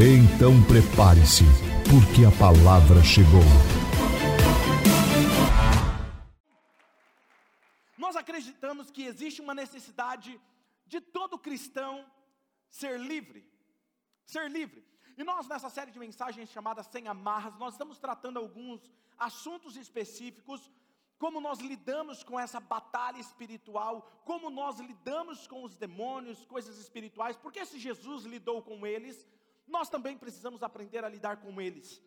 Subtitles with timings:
[0.00, 1.42] Então prepare-se,
[1.90, 3.42] porque a palavra chegou.
[7.98, 10.40] Nós acreditamos que existe uma necessidade
[10.86, 12.06] de todo cristão
[12.70, 13.44] ser livre.
[14.24, 14.86] Ser livre.
[15.16, 18.80] E nós, nessa série de mensagens chamada Sem Amarras, nós estamos tratando alguns
[19.18, 20.70] assuntos específicos,
[21.18, 27.36] como nós lidamos com essa batalha espiritual, como nós lidamos com os demônios, coisas espirituais,
[27.36, 29.26] porque se Jesus lidou com eles,
[29.68, 32.02] nós também precisamos aprender a lidar com eles.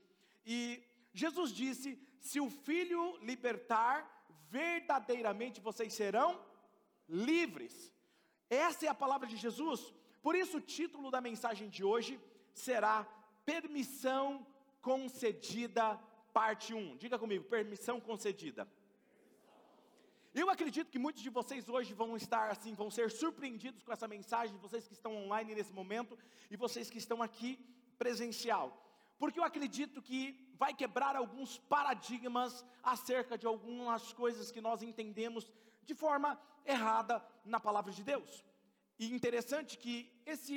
[0.45, 3.95] E Jesus disse: se o filho libertar,
[4.49, 6.43] verdadeiramente vocês serão
[7.07, 7.91] livres.
[8.49, 9.93] Essa é a palavra de Jesus.
[10.21, 12.19] Por isso, o título da mensagem de hoje
[12.53, 13.03] será
[13.45, 14.45] Permissão
[14.81, 15.99] Concedida,
[16.33, 16.97] parte 1.
[16.97, 18.67] Diga comigo, permissão concedida.
[20.33, 24.07] Eu acredito que muitos de vocês hoje vão estar assim, vão ser surpreendidos com essa
[24.07, 26.17] mensagem, vocês que estão online nesse momento
[26.49, 27.59] e vocês que estão aqui
[27.97, 28.81] presencial.
[29.19, 35.51] Porque eu acredito que vai quebrar alguns paradigmas acerca de algumas coisas que nós entendemos
[35.83, 38.43] de forma errada na palavra de Deus.
[38.97, 40.55] E interessante que esse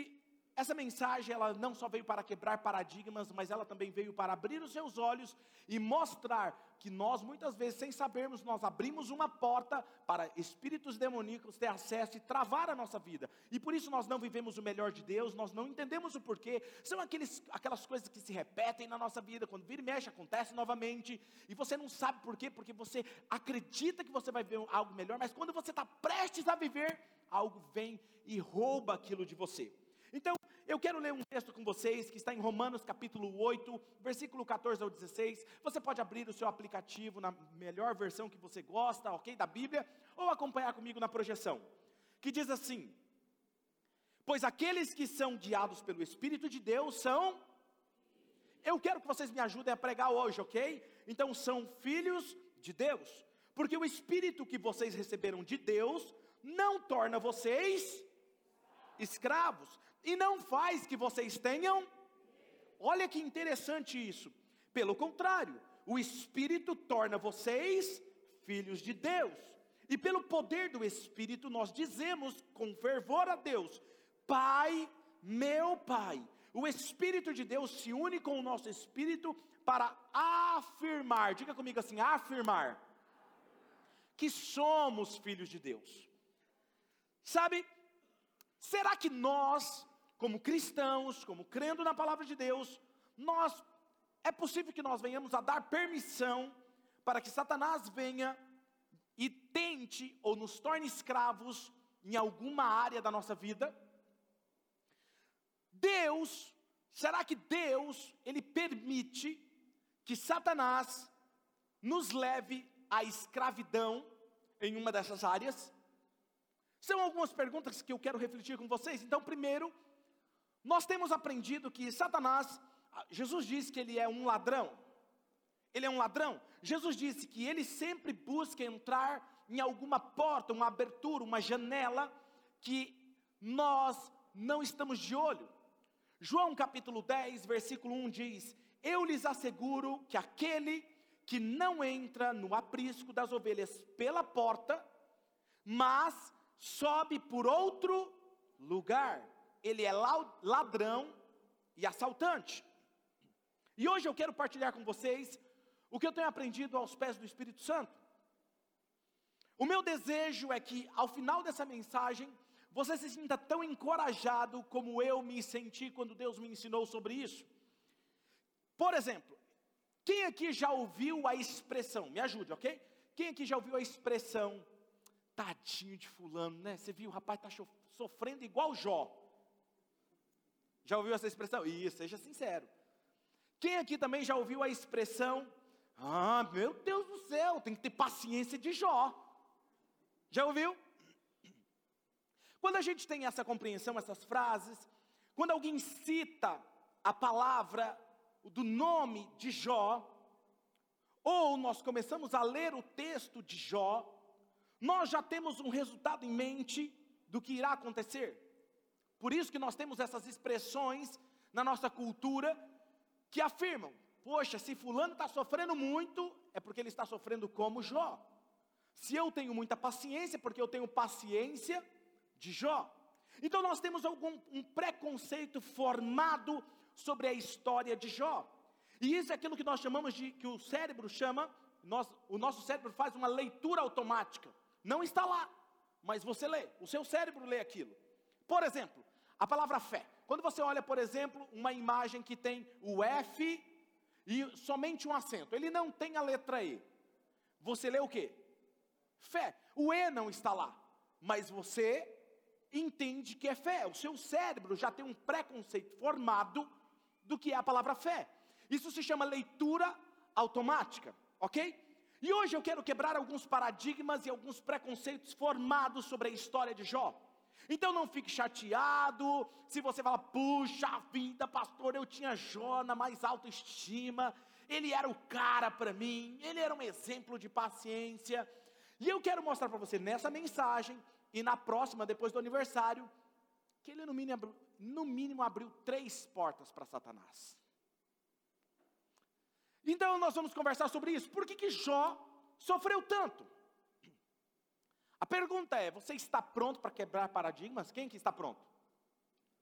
[0.57, 4.63] essa mensagem, ela não só veio para quebrar paradigmas, mas ela também veio para abrir
[4.63, 5.37] os seus olhos
[5.69, 11.57] e mostrar que nós, muitas vezes, sem sabermos, nós abrimos uma porta para espíritos demoníacos
[11.57, 13.29] ter acesso e travar a nossa vida.
[13.51, 16.63] E por isso nós não vivemos o melhor de Deus, nós não entendemos o porquê.
[16.85, 20.55] São aqueles, aquelas coisas que se repetem na nossa vida, quando vira e mexe, acontece
[20.55, 25.19] novamente, e você não sabe porquê, porque você acredita que você vai ver algo melhor,
[25.19, 27.01] mas quando você está prestes a viver,
[27.31, 29.73] algo vem e rouba aquilo de você.
[30.17, 34.47] Então, eu quero ler um texto com vocês que está em Romanos capítulo 8, versículo
[34.47, 35.45] 14 ao 16.
[35.65, 39.85] Você pode abrir o seu aplicativo na melhor versão que você gosta, ok, da Bíblia,
[40.17, 41.61] ou acompanhar comigo na projeção.
[42.21, 42.95] Que diz assim:
[44.25, 47.37] Pois aqueles que são guiados pelo Espírito de Deus são.
[48.63, 50.81] Eu quero que vocês me ajudem a pregar hoje, ok?
[51.09, 57.19] Então são filhos de Deus, porque o Espírito que vocês receberam de Deus não torna
[57.19, 58.01] vocês
[58.99, 59.69] escravos,
[60.05, 61.87] e não faz que vocês tenham.
[62.79, 64.33] Olha que interessante isso.
[64.73, 68.03] Pelo contrário, o Espírito torna vocês
[68.45, 69.33] filhos de Deus.
[69.89, 73.83] E pelo poder do Espírito, nós dizemos com fervor a Deus:
[74.27, 74.89] Pai,
[75.23, 76.23] meu Pai.
[76.53, 79.35] O Espírito de Deus se une com o nosso espírito
[79.65, 82.81] para afirmar, diga comigo assim: afirmar,
[84.17, 86.09] que somos filhos de Deus.
[87.25, 87.65] Sabe,
[88.59, 89.87] será que nós
[90.17, 92.81] como cristãos, como crendo na palavra de Deus,
[93.17, 93.53] nós
[94.23, 96.55] é possível que nós venhamos a dar permissão
[97.05, 98.37] para que Satanás venha
[99.17, 101.73] e tente ou nos torne escravos
[102.03, 103.75] em alguma área da nossa vida?
[105.73, 106.55] Deus,
[106.93, 109.39] será que Deus, ele permite
[110.05, 111.11] que Satanás
[111.83, 114.07] nos leve à escravidão
[114.61, 115.73] em uma dessas áreas?
[116.81, 119.03] São algumas perguntas que eu quero refletir com vocês.
[119.03, 119.73] Então, primeiro,
[120.65, 122.59] nós temos aprendido que Satanás,
[123.11, 124.73] Jesus disse que ele é um ladrão.
[125.75, 126.41] Ele é um ladrão.
[126.63, 132.11] Jesus disse que ele sempre busca entrar em alguma porta, uma abertura, uma janela
[132.61, 132.99] que
[133.41, 135.47] nós não estamos de olho.
[136.19, 140.81] João capítulo 10, versículo 1 diz: Eu lhes asseguro que aquele
[141.27, 144.83] que não entra no aprisco das ovelhas pela porta,
[145.63, 148.11] mas sobe por outro
[148.59, 149.34] lugar
[149.65, 149.93] ele é
[150.55, 151.13] ladrão
[151.75, 152.63] e assaltante.
[153.77, 155.41] E hoje eu quero partilhar com vocês
[155.91, 157.99] o que eu tenho aprendido aos pés do Espírito Santo.
[159.57, 162.29] O meu desejo é que ao final dessa mensagem
[162.71, 167.45] você se sinta tão encorajado como eu me senti quando Deus me ensinou sobre isso.
[168.77, 169.37] Por exemplo,
[170.05, 172.81] quem aqui já ouviu a expressão, me ajude, ok?
[173.15, 174.65] Quem aqui já ouviu a expressão,
[175.35, 176.77] tadinho de fulano, né?
[176.77, 177.65] Você viu, o rapaz está
[177.97, 179.24] sofrendo igual Jó.
[180.85, 181.65] Já ouviu essa expressão?
[181.65, 182.69] Isso, seja sincero.
[183.59, 185.51] Quem aqui também já ouviu a expressão?
[185.97, 189.13] Ah, meu Deus do céu, tem que ter paciência de Jó.
[190.31, 190.77] Já ouviu?
[192.61, 194.79] Quando a gente tem essa compreensão, essas frases,
[195.35, 196.61] quando alguém cita
[197.03, 197.99] a palavra
[198.45, 200.11] do nome de Jó,
[201.23, 204.11] ou nós começamos a ler o texto de Jó,
[204.81, 206.93] nós já temos um resultado em mente
[207.29, 208.44] do que irá acontecer.
[209.19, 211.19] Por isso que nós temos essas expressões
[211.53, 212.57] na nossa cultura
[213.31, 218.25] que afirmam: poxa, se Fulano está sofrendo muito, é porque ele está sofrendo como Jó.
[218.95, 221.85] Se eu tenho muita paciência, porque eu tenho paciência
[222.39, 222.93] de Jó.
[223.43, 226.63] Então nós temos algum um preconceito formado
[226.95, 228.49] sobre a história de Jó.
[229.01, 231.51] E isso é aquilo que nós chamamos de que o cérebro chama,
[231.83, 234.49] nós, o nosso cérebro faz uma leitura automática.
[234.83, 235.51] Não está lá,
[236.03, 237.95] mas você lê, o seu cérebro lê aquilo.
[238.47, 239.05] Por exemplo,
[239.39, 240.07] a palavra fé.
[240.27, 243.63] Quando você olha, por exemplo, uma imagem que tem o F
[244.27, 246.83] e somente um acento, ele não tem a letra E.
[247.61, 248.33] Você lê o quê?
[249.19, 249.55] Fé.
[249.75, 250.75] O E não está lá,
[251.21, 252.09] mas você
[252.73, 253.87] entende que é fé.
[253.87, 256.69] O seu cérebro já tem um preconceito formado
[257.25, 258.29] do que é a palavra fé.
[258.71, 259.95] Isso se chama leitura
[260.35, 261.79] automática, ok?
[262.21, 266.83] E hoje eu quero quebrar alguns paradigmas e alguns preconceitos formados sobre a história de
[266.83, 267.15] Jó.
[267.69, 273.25] Então não fique chateado se você fala, puxa vida, pastor, eu tinha Jó na mais
[273.25, 274.35] alta estima,
[274.69, 278.49] ele era o cara para mim, ele era um exemplo de paciência.
[279.01, 280.97] E eu quero mostrar para você nessa mensagem
[281.33, 283.11] e na próxima, depois do aniversário,
[283.83, 287.59] que ele no mínimo abriu, no mínimo abriu três portas para Satanás.
[289.85, 291.29] Então nós vamos conversar sobre isso.
[291.31, 292.17] Por que, que Jó
[292.59, 293.45] sofreu tanto?
[295.25, 297.91] A pergunta é: você está pronto para quebrar paradigmas?
[297.91, 298.61] Quem que está pronto?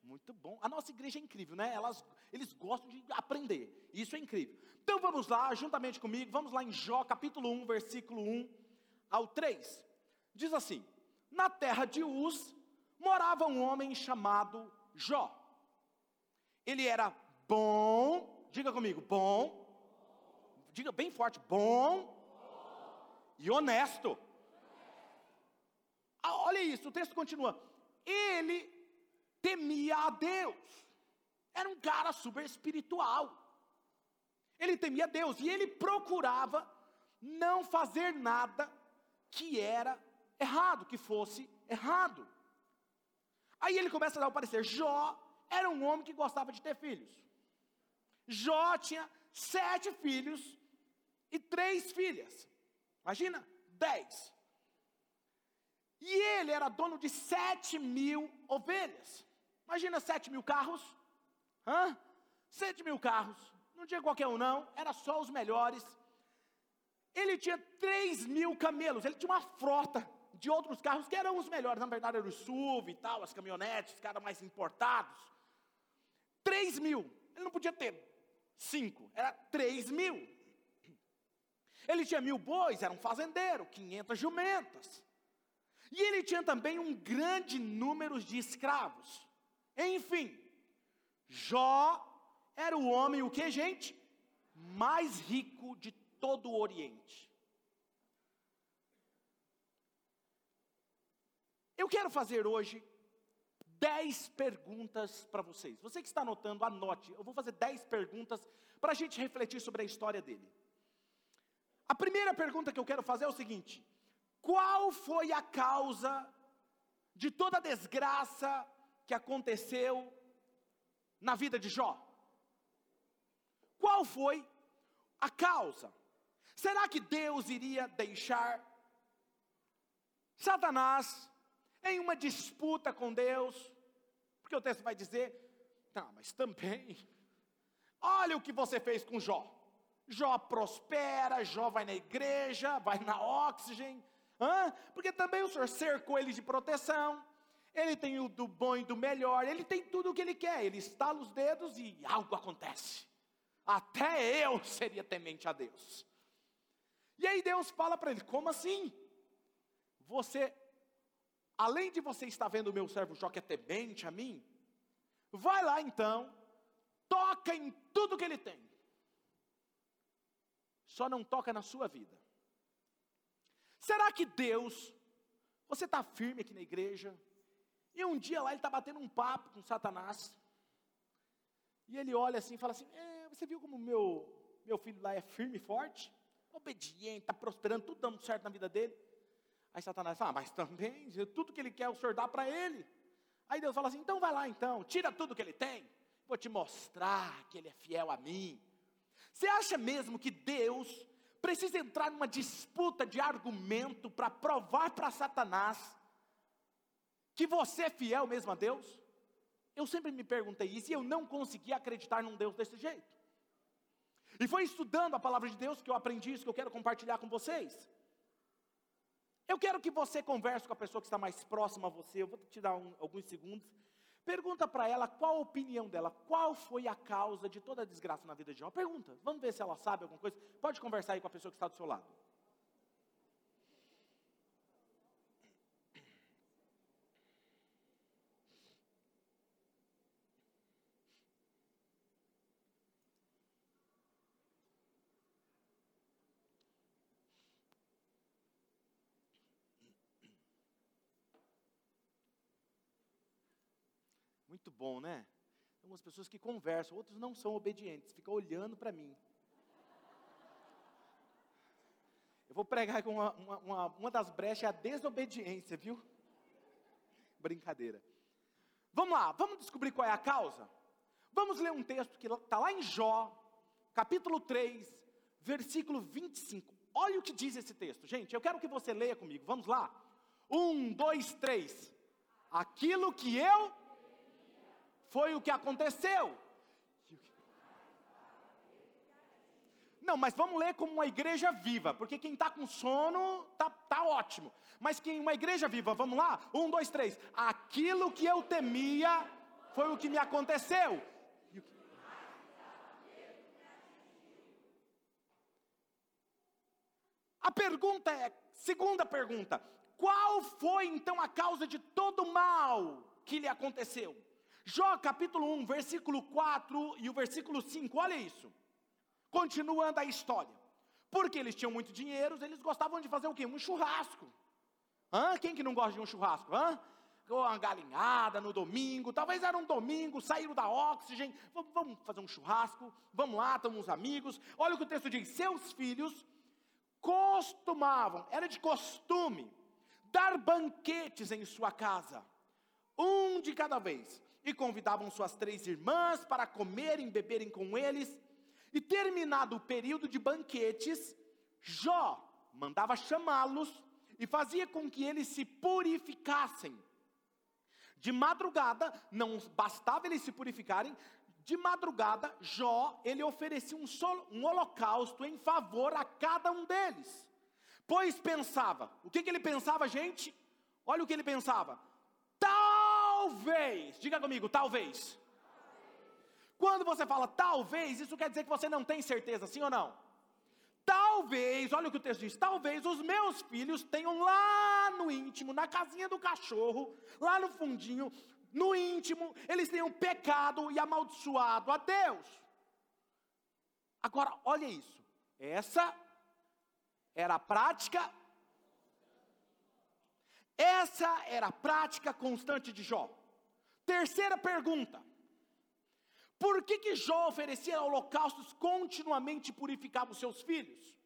[0.02, 0.58] Muito bom.
[0.60, 1.72] A nossa igreja é incrível, né?
[1.72, 3.88] Elas, eles gostam de aprender.
[3.94, 4.58] Isso é incrível.
[4.82, 8.48] Então vamos lá, juntamente comigo, vamos lá em Jó, capítulo 1, versículo 1
[9.08, 9.80] ao 3.
[10.34, 10.84] Diz assim:
[11.30, 12.56] Na terra de Uz
[12.98, 15.32] morava um homem chamado Jó.
[16.66, 17.14] Ele era
[17.46, 19.64] bom, diga comigo, bom,
[20.72, 22.20] diga bem forte, bom
[23.38, 24.18] e honesto.
[26.22, 27.60] Ah, olha isso, o texto continua.
[28.06, 28.58] Ele
[29.40, 30.56] temia a Deus.
[31.52, 33.24] Era um cara super espiritual.
[34.58, 36.68] Ele temia Deus e ele procurava
[37.20, 38.70] não fazer nada
[39.30, 39.98] que era
[40.38, 42.26] errado, que fosse errado.
[43.60, 45.18] Aí ele começa a dar o parecer: Jó
[45.50, 47.10] era um homem que gostava de ter filhos.
[48.26, 50.58] Jó tinha sete filhos
[51.30, 52.48] e três filhas.
[53.04, 54.32] Imagina, dez.
[56.02, 59.24] E ele era dono de sete mil ovelhas.
[59.68, 60.82] Imagina sete mil carros.
[61.64, 61.96] Hã?
[62.48, 63.38] Sete mil carros.
[63.76, 64.68] Não tinha qualquer um, não.
[64.74, 65.84] Era só os melhores.
[67.14, 69.04] Ele tinha três mil camelos.
[69.04, 71.78] Ele tinha uma frota de outros carros que eram os melhores.
[71.78, 75.16] Na verdade, eram os SUV e tal, as caminhonetes, que eram mais importados.
[76.42, 77.08] Três mil.
[77.36, 77.94] Ele não podia ter
[78.56, 79.08] cinco.
[79.14, 80.16] Era três mil.
[81.86, 85.02] Ele tinha mil bois, era um fazendeiro, 500 jumentas.
[85.92, 89.26] E ele tinha também um grande número de escravos.
[89.76, 90.26] Enfim,
[91.28, 91.82] Jó
[92.56, 93.94] era o homem, o que, gente?
[94.54, 97.30] Mais rico de todo o Oriente.
[101.76, 102.82] Eu quero fazer hoje
[103.78, 105.78] dez perguntas para vocês.
[105.80, 107.12] Você que está anotando, anote.
[107.12, 108.48] Eu vou fazer dez perguntas
[108.80, 110.48] para a gente refletir sobre a história dele.
[111.88, 113.84] A primeira pergunta que eu quero fazer é o seguinte:
[114.42, 116.28] qual foi a causa
[117.14, 118.66] de toda a desgraça
[119.06, 120.12] que aconteceu
[121.20, 121.96] na vida de Jó?
[123.78, 124.44] Qual foi
[125.20, 125.92] a causa?
[126.56, 128.60] Será que Deus iria deixar
[130.36, 131.30] Satanás
[131.84, 133.72] em uma disputa com Deus?
[134.42, 135.32] Porque o texto vai dizer,
[135.92, 136.96] tá, mas também,
[138.00, 139.48] olha o que você fez com Jó.
[140.08, 144.04] Jó prospera, Jó vai na igreja, vai na oxigênio,
[144.42, 144.72] hã?
[144.94, 147.24] porque também o Senhor cercou ele de proteção,
[147.74, 150.64] ele tem o do bom e do melhor, ele tem tudo o que ele quer,
[150.64, 153.06] ele estala os dedos e algo acontece.
[153.64, 156.06] Até eu seria temente a Deus.
[157.18, 158.92] E aí Deus fala para ele: como assim?
[160.00, 160.52] Você,
[161.56, 164.44] além de você estar vendo o meu servo Jó que é temente a mim,
[165.30, 166.34] vai lá então,
[167.08, 168.72] toca em tudo que ele tem
[170.92, 172.21] só não toca na sua vida.
[173.82, 174.94] Será que Deus,
[175.68, 177.12] você está firme aqui na igreja,
[177.92, 180.32] e um dia lá ele está batendo um papo com Satanás,
[181.88, 184.06] e ele olha assim e fala assim: é, Você viu como meu,
[184.64, 186.12] meu filho lá é firme e forte?
[186.52, 188.96] Obediente, está prosperando, tudo dando certo na vida dele.
[189.74, 192.86] Aí Satanás fala: ah, Mas também, tudo que ele quer o senhor dá para ele.
[193.48, 195.90] Aí Deus fala assim: Então vai lá então, tira tudo que ele tem,
[196.28, 198.62] vou te mostrar que Ele é fiel a mim.
[199.32, 201.04] Você acha mesmo que Deus
[201.42, 205.78] precisa entrar numa disputa de argumento para provar para Satanás
[207.34, 208.86] que você é fiel mesmo a Deus?
[209.74, 213.10] Eu sempre me perguntei isso e eu não consegui acreditar num Deus desse jeito.
[214.38, 217.18] E foi estudando a palavra de Deus que eu aprendi isso que eu quero compartilhar
[217.18, 217.90] com vocês.
[219.48, 222.22] Eu quero que você converse com a pessoa que está mais próxima a você.
[222.22, 223.68] Eu vou te dar um, alguns segundos.
[224.24, 228.26] Pergunta para ela qual a opinião dela, qual foi a causa de toda a desgraça
[228.26, 228.70] na vida de Jó.
[228.70, 230.36] Pergunta, vamos ver se ela sabe alguma coisa.
[230.60, 232.04] Pode conversar aí com a pessoa que está do seu lado.
[254.62, 255.26] Muito bom, né?
[255.80, 259.16] Tem umas pessoas que conversam, outros não são obedientes, ficam olhando para mim.
[262.48, 266.00] Eu vou pregar com uma, uma, uma, uma das brechas é a desobediência, viu?
[267.40, 268.00] Brincadeira.
[268.92, 270.70] Vamos lá, vamos descobrir qual é a causa?
[271.32, 273.36] Vamos ler um texto que está lá em Jó,
[273.92, 274.96] capítulo 3,
[275.40, 276.72] versículo 25.
[276.94, 278.32] Olha o que diz esse texto, gente.
[278.32, 279.44] Eu quero que você leia comigo.
[279.44, 279.92] Vamos lá?
[280.48, 281.92] Um, dois, três.
[282.48, 283.81] Aquilo que eu
[285.12, 286.34] foi o que aconteceu.
[290.00, 294.02] Não, mas vamos ler como uma igreja viva, porque quem está com sono tá, tá
[294.02, 294.52] ótimo.
[294.80, 296.40] Mas quem uma igreja viva, vamos lá?
[296.52, 297.16] Um, dois, três.
[297.34, 299.24] Aquilo que eu temia
[299.74, 301.00] foi o que me aconteceu.
[307.40, 309.62] A pergunta é, segunda pergunta,
[309.96, 314.16] qual foi então a causa de todo o mal que lhe aconteceu?
[314.64, 318.52] Jó capítulo 1, versículo 4 e o versículo 5, olha isso.
[319.30, 320.54] Continuando a história.
[321.10, 323.44] Porque eles tinham muito dinheiro, eles gostavam de fazer o quê?
[323.44, 324.26] Um churrasco.
[325.12, 325.36] Hã?
[325.36, 326.54] Quem que não gosta de um churrasco?
[326.54, 326.78] Hã?
[327.28, 331.34] Uma galinhada no domingo, talvez era um domingo, saíram da oxigênio,
[331.72, 334.40] vamos fazer um churrasco, vamos lá, estamos uns amigos.
[334.58, 336.26] Olha o que o texto diz: seus filhos
[337.00, 339.50] costumavam, era de costume,
[340.04, 342.22] dar banquetes em sua casa,
[342.98, 348.16] um de cada vez e convidavam suas três irmãs para comerem beberem com eles.
[348.72, 351.14] E terminado o período de banquetes,
[351.60, 353.82] Jó mandava chamá-los
[354.18, 356.76] e fazia com que eles se purificassem.
[357.98, 360.96] De madrugada, não bastava eles se purificarem,
[361.44, 367.28] de madrugada, Jó, ele oferecia um, solo, um holocausto em favor a cada um deles.
[367.86, 370.34] Pois pensava, o que, que ele pensava, gente?
[370.86, 371.78] Olha o que ele pensava.
[373.22, 375.18] Tal Talvez, diga comigo, talvez.
[376.58, 379.96] Quando você fala talvez, isso quer dizer que você não tem certeza, sim ou não?
[380.84, 385.52] Talvez, olha o que o texto diz: talvez os meus filhos tenham lá no íntimo,
[385.52, 388.12] na casinha do cachorro, lá no fundinho,
[388.52, 392.26] no íntimo, eles tenham pecado e amaldiçoado a Deus.
[394.02, 395.00] Agora, olha isso.
[395.38, 395.94] Essa
[397.14, 398.02] era a prática
[400.62, 403.10] essa era a prática constante de Jó.
[403.84, 405.02] Terceira pergunta:
[406.38, 410.96] por que, que Jó oferecia holocaustos continuamente e purificava os seus filhos?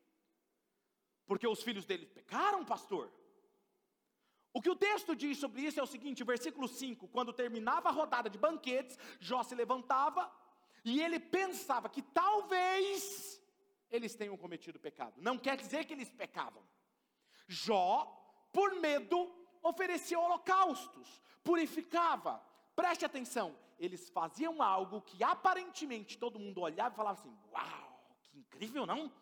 [1.26, 3.12] Porque os filhos dele pecaram, pastor.
[4.52, 7.92] O que o texto diz sobre isso é o seguinte: versículo 5: quando terminava a
[7.92, 10.30] rodada de banquetes, Jó se levantava
[10.84, 13.42] e ele pensava que talvez
[13.90, 15.14] eles tenham cometido pecado.
[15.18, 16.62] Não quer dizer que eles pecavam.
[17.46, 18.12] Jó
[18.52, 19.30] por medo,
[19.68, 22.42] oferecia holocaustos, purificava.
[22.74, 28.38] Preste atenção, eles faziam algo que aparentemente todo mundo olhava e falava assim: Uau, que
[28.38, 29.12] incrível, não?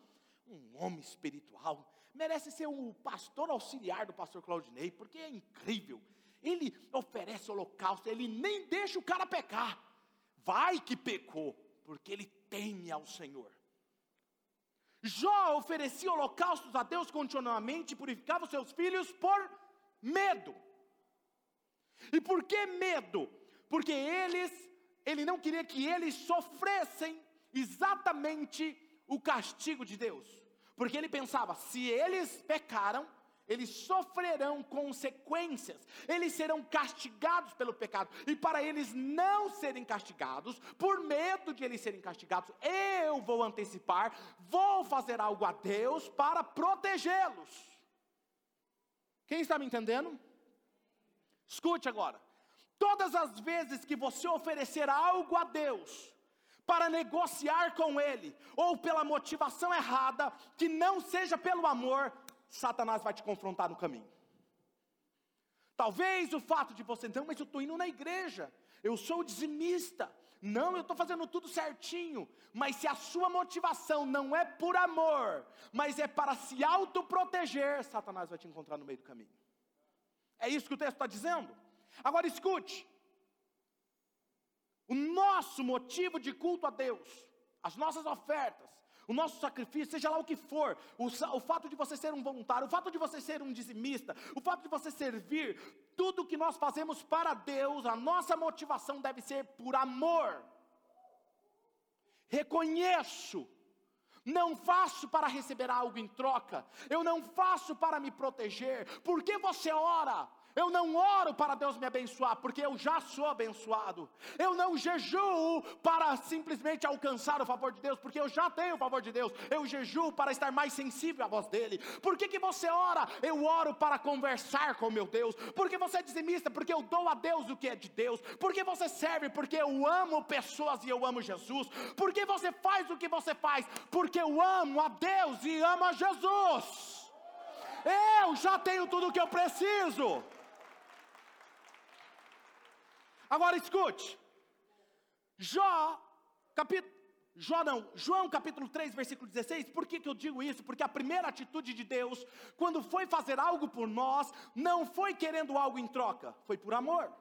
[0.47, 6.01] Um homem espiritual, merece ser o pastor auxiliar do pastor Claudinei, porque é incrível.
[6.41, 9.79] Ele oferece holocausto, ele nem deixa o cara pecar.
[10.37, 13.51] Vai que pecou, porque ele teme ao Senhor.
[15.01, 19.49] Jó oferecia holocaustos a Deus continuamente purificava os seus filhos por
[20.05, 20.55] medo.
[22.11, 23.29] E por que medo?
[23.69, 24.51] Porque eles,
[25.05, 27.19] ele não queria que eles sofressem
[27.53, 30.27] exatamente o castigo de Deus.
[30.75, 33.07] Porque ele pensava, se eles pecaram,
[33.47, 41.01] eles sofrerão consequências, eles serão castigados pelo pecado, e para eles não serem castigados, por
[41.01, 47.74] medo de eles serem castigados, eu vou antecipar, vou fazer algo a Deus para protegê-los.
[49.27, 50.19] Quem está me entendendo?
[51.47, 52.21] Escute agora.
[52.77, 56.13] Todas as vezes que você oferecer algo a Deus,
[56.65, 62.11] para negociar com Ele, ou pela motivação errada, que não seja pelo amor,
[62.49, 64.09] Satanás vai te confrontar no caminho.
[65.75, 68.51] Talvez o fato de você, não, mas eu estou indo na igreja,
[68.83, 70.11] eu sou dizimista,
[70.45, 75.43] não, eu estou fazendo tudo certinho, mas se a sua motivação não é por amor,
[75.73, 79.35] mas é para se autoproteger, Satanás vai te encontrar no meio do caminho.
[80.37, 81.51] É isso que o texto está dizendo?
[82.03, 82.87] Agora escute:
[84.87, 87.09] o nosso motivo de culto a Deus,
[87.63, 88.69] as nossas ofertas,
[89.07, 92.23] o nosso sacrifício, seja lá o que for, o, o, fato de você ser um
[92.23, 95.59] voluntário, o fato de você ser um dizimista, o fato de você servir,
[95.95, 100.43] tudo que nós fazemos para Deus, a nossa motivação deve ser por amor.
[102.27, 103.47] Reconheço,
[104.23, 109.71] não faço para receber algo em troca, eu não faço para me proteger, porque você
[109.71, 114.09] ora, eu não oro para Deus me abençoar, porque eu já sou abençoado.
[114.39, 118.77] Eu não jejuo para simplesmente alcançar o favor de Deus, porque eu já tenho o
[118.77, 119.33] favor de Deus.
[119.49, 121.77] Eu jejuo para estar mais sensível à voz dele.
[122.01, 123.07] Por que, que você ora?
[123.21, 125.35] Eu oro para conversar com meu Deus.
[125.55, 126.49] Porque você é dizimista?
[126.49, 128.21] Porque eu dou a Deus o que é de Deus.
[128.39, 129.29] Porque você serve?
[129.29, 131.67] Porque eu amo pessoas e eu amo Jesus.
[131.97, 133.67] Porque você faz o que você faz?
[133.91, 137.11] Porque eu amo a Deus e amo a Jesus.
[138.23, 140.23] Eu já tenho tudo o que eu preciso.
[143.29, 144.17] Agora escute.
[145.37, 146.01] Jó,
[146.53, 146.95] capítulo.
[147.37, 150.63] Jó não, João capítulo 3, versículo 16, por que, que eu digo isso?
[150.63, 155.57] Porque a primeira atitude de Deus, quando foi fazer algo por nós, não foi querendo
[155.57, 157.11] algo em troca, foi por amor.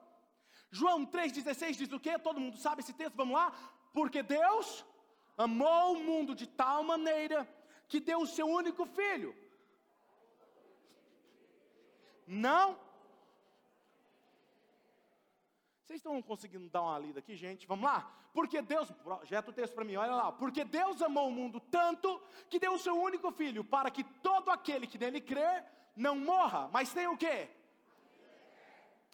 [0.70, 2.16] João 3,16 diz o que?
[2.18, 3.52] Todo mundo sabe esse texto, vamos lá?
[3.92, 4.84] Porque Deus
[5.36, 7.48] amou o mundo de tal maneira
[7.88, 9.34] que deu o seu único filho.
[12.26, 12.78] Não
[15.94, 17.66] vocês estão conseguindo dar uma lida aqui, gente?
[17.68, 18.12] Vamos lá?
[18.32, 20.32] Porque Deus, projeta o texto para mim, olha lá.
[20.32, 24.50] Porque Deus amou o mundo tanto que deu o seu único filho, para que todo
[24.50, 27.48] aquele que nele crer não morra, mas tenha o quê?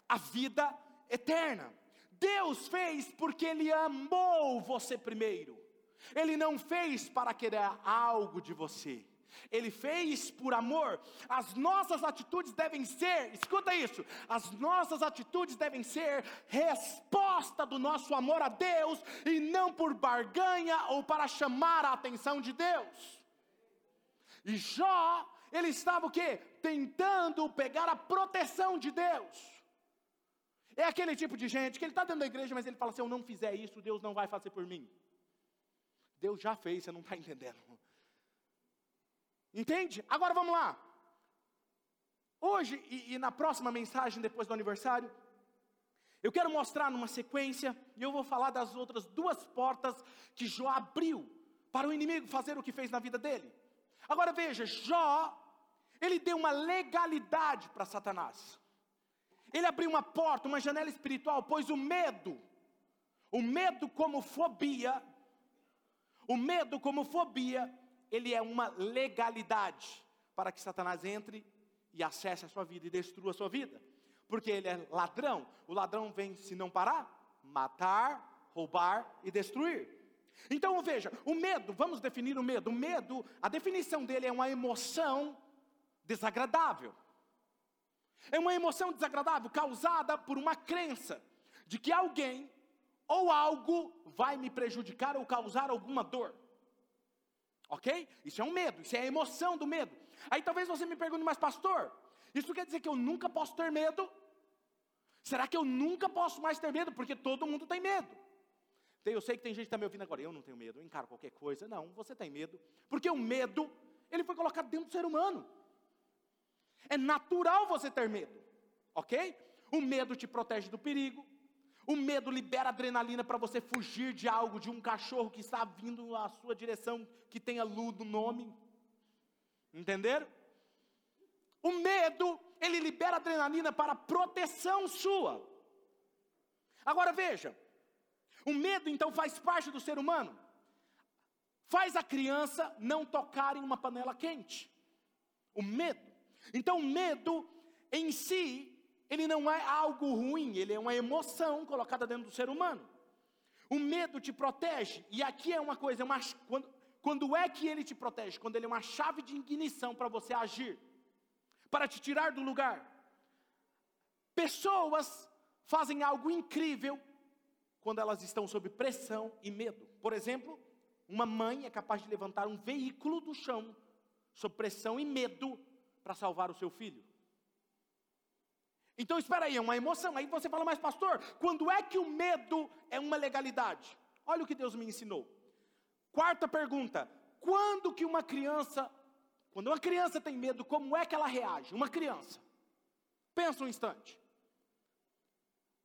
[0.09, 0.75] A vida
[1.07, 1.71] eterna.
[2.13, 5.55] Deus fez porque Ele amou você primeiro.
[6.15, 9.05] Ele não fez para querer algo de você.
[9.51, 10.99] Ele fez por amor.
[11.27, 18.13] As nossas atitudes devem ser, escuta isso, as nossas atitudes devem ser resposta do nosso
[18.13, 23.21] amor a Deus e não por barganha ou para chamar a atenção de Deus.
[24.43, 26.37] E Jó, ele estava o quê?
[26.61, 29.61] Tentando pegar a proteção de Deus.
[30.75, 33.01] É aquele tipo de gente que ele está dentro da igreja, mas ele fala: se
[33.01, 34.89] eu não fizer isso, Deus não vai fazer por mim.
[36.19, 37.57] Deus já fez, você não está entendendo.
[39.53, 40.03] Entende?
[40.09, 40.77] Agora vamos lá.
[42.39, 45.11] Hoje e, e, na próxima mensagem, depois do aniversário,
[46.23, 50.03] eu quero mostrar numa sequência, e eu vou falar das outras duas portas
[50.35, 51.29] que Jó abriu
[51.71, 53.51] para o inimigo fazer o que fez na vida dele.
[54.07, 55.37] Agora veja, Jó,
[55.99, 58.59] ele deu uma legalidade para Satanás.
[59.53, 62.39] Ele abriu uma porta, uma janela espiritual, pois o medo,
[63.31, 65.01] o medo como fobia,
[66.27, 67.71] o medo como fobia,
[68.11, 70.03] ele é uma legalidade
[70.35, 71.45] para que Satanás entre
[71.93, 73.81] e acesse a sua vida e destrua a sua vida.
[74.27, 75.47] Porque ele é ladrão.
[75.67, 79.87] O ladrão vem, se não parar, matar, roubar e destruir.
[80.49, 82.69] Então veja, o medo, vamos definir o medo.
[82.69, 85.37] O medo, a definição dele é uma emoção
[86.05, 86.93] desagradável.
[88.31, 91.21] É uma emoção desagradável causada por uma crença
[91.65, 92.49] de que alguém
[93.07, 96.35] ou algo vai me prejudicar ou causar alguma dor.
[97.71, 98.07] Ok?
[98.25, 99.95] Isso é um medo, isso é a emoção do medo.
[100.29, 101.89] Aí talvez você me pergunte, mas pastor,
[102.35, 104.11] isso quer dizer que eu nunca posso ter medo?
[105.23, 106.91] Será que eu nunca posso mais ter medo?
[106.91, 108.09] Porque todo mundo tem medo.
[109.05, 110.83] Eu sei que tem gente que está me ouvindo agora, eu não tenho medo, eu
[110.83, 111.65] encaro qualquer coisa.
[111.65, 112.59] Não, você tem medo.
[112.89, 113.71] Porque o medo,
[114.11, 115.47] ele foi colocado dentro do ser humano.
[116.89, 118.37] É natural você ter medo,
[118.93, 119.33] ok?
[119.71, 121.25] O medo te protege do perigo,
[121.91, 126.15] o medo libera adrenalina para você fugir de algo, de um cachorro que está vindo
[126.15, 128.53] à sua direção, que tenha Lu no nome.
[129.73, 130.27] Entenderam?
[131.61, 135.45] O medo, ele libera adrenalina para proteção sua.
[136.85, 137.55] Agora veja,
[138.45, 140.37] o medo então faz parte do ser humano.
[141.67, 144.71] Faz a criança não tocar em uma panela quente.
[145.53, 146.11] O medo.
[146.53, 147.47] Então, o medo
[147.91, 148.70] em si
[149.11, 152.81] ele não é algo ruim, ele é uma emoção colocada dentro do ser humano.
[153.69, 156.67] O medo te protege, e aqui é uma coisa, é uma, quando,
[157.01, 158.39] quando é que ele te protege?
[158.39, 160.79] Quando ele é uma chave de ignição para você agir,
[161.69, 162.89] para te tirar do lugar.
[164.33, 165.29] Pessoas
[165.65, 166.97] fazem algo incrível
[167.81, 169.85] quando elas estão sob pressão e medo.
[170.01, 170.57] Por exemplo,
[171.05, 173.75] uma mãe é capaz de levantar um veículo do chão,
[174.33, 175.59] sob pressão e medo,
[176.01, 177.03] para salvar o seu filho.
[178.97, 180.15] Então, espera aí, é uma emoção.
[180.17, 183.97] Aí você fala, mas pastor, quando é que o medo é uma legalidade?
[184.25, 185.27] Olha o que Deus me ensinou.
[186.11, 188.91] Quarta pergunta: quando que uma criança,
[189.51, 191.73] quando uma criança tem medo, como é que ela reage?
[191.73, 192.39] Uma criança.
[193.33, 194.19] Pensa um instante.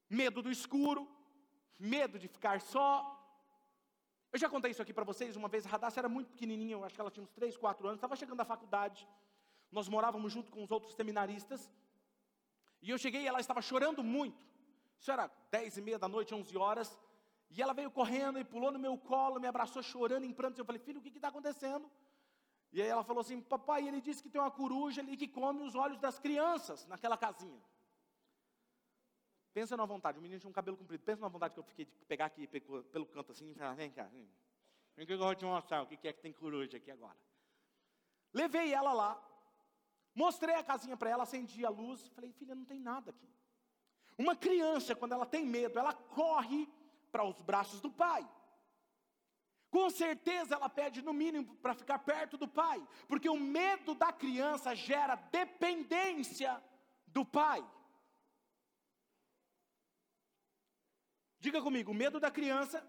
[0.08, 1.08] Medo do escuro,
[1.78, 3.16] medo de ficar só,
[4.32, 6.84] eu já contei isso aqui para vocês, uma vez a Radassa era muito pequenininha, eu
[6.84, 9.08] acho que ela tinha uns 3, 4 anos, estava chegando à faculdade,
[9.70, 11.70] nós morávamos junto com os outros seminaristas,
[12.82, 14.46] e eu cheguei e ela estava chorando muito,
[14.98, 16.98] isso era 10 e meia da noite, 11 horas,
[17.50, 20.64] e ela veio correndo e pulou no meu colo, me abraçou chorando em prantos, eu
[20.64, 21.90] falei, filho, o que está acontecendo?
[22.72, 25.62] E aí ela falou assim, papai, ele disse que tem uma coruja ali que come
[25.62, 27.62] os olhos das crianças naquela casinha.
[29.56, 31.02] Pensa na vontade, o menino tinha um cabelo comprido.
[31.02, 33.90] Pensa na vontade que eu fiquei de pegar aqui pelo canto assim e falar: vem
[33.90, 34.28] cá, vem.
[35.06, 37.16] Que eu vou te mostrar o que é que tem coruja aqui agora.
[38.34, 39.35] Levei ela lá,
[40.16, 42.08] mostrei a casinha para ela, acendi a luz.
[42.08, 43.28] Falei: filha, não tem nada aqui.
[44.18, 46.66] Uma criança, quando ela tem medo, ela corre
[47.12, 48.26] para os braços do pai.
[49.70, 54.10] Com certeza ela pede no mínimo para ficar perto do pai, porque o medo da
[54.10, 56.62] criança gera dependência
[57.06, 57.62] do pai.
[61.38, 62.82] Diga comigo, o medo da criança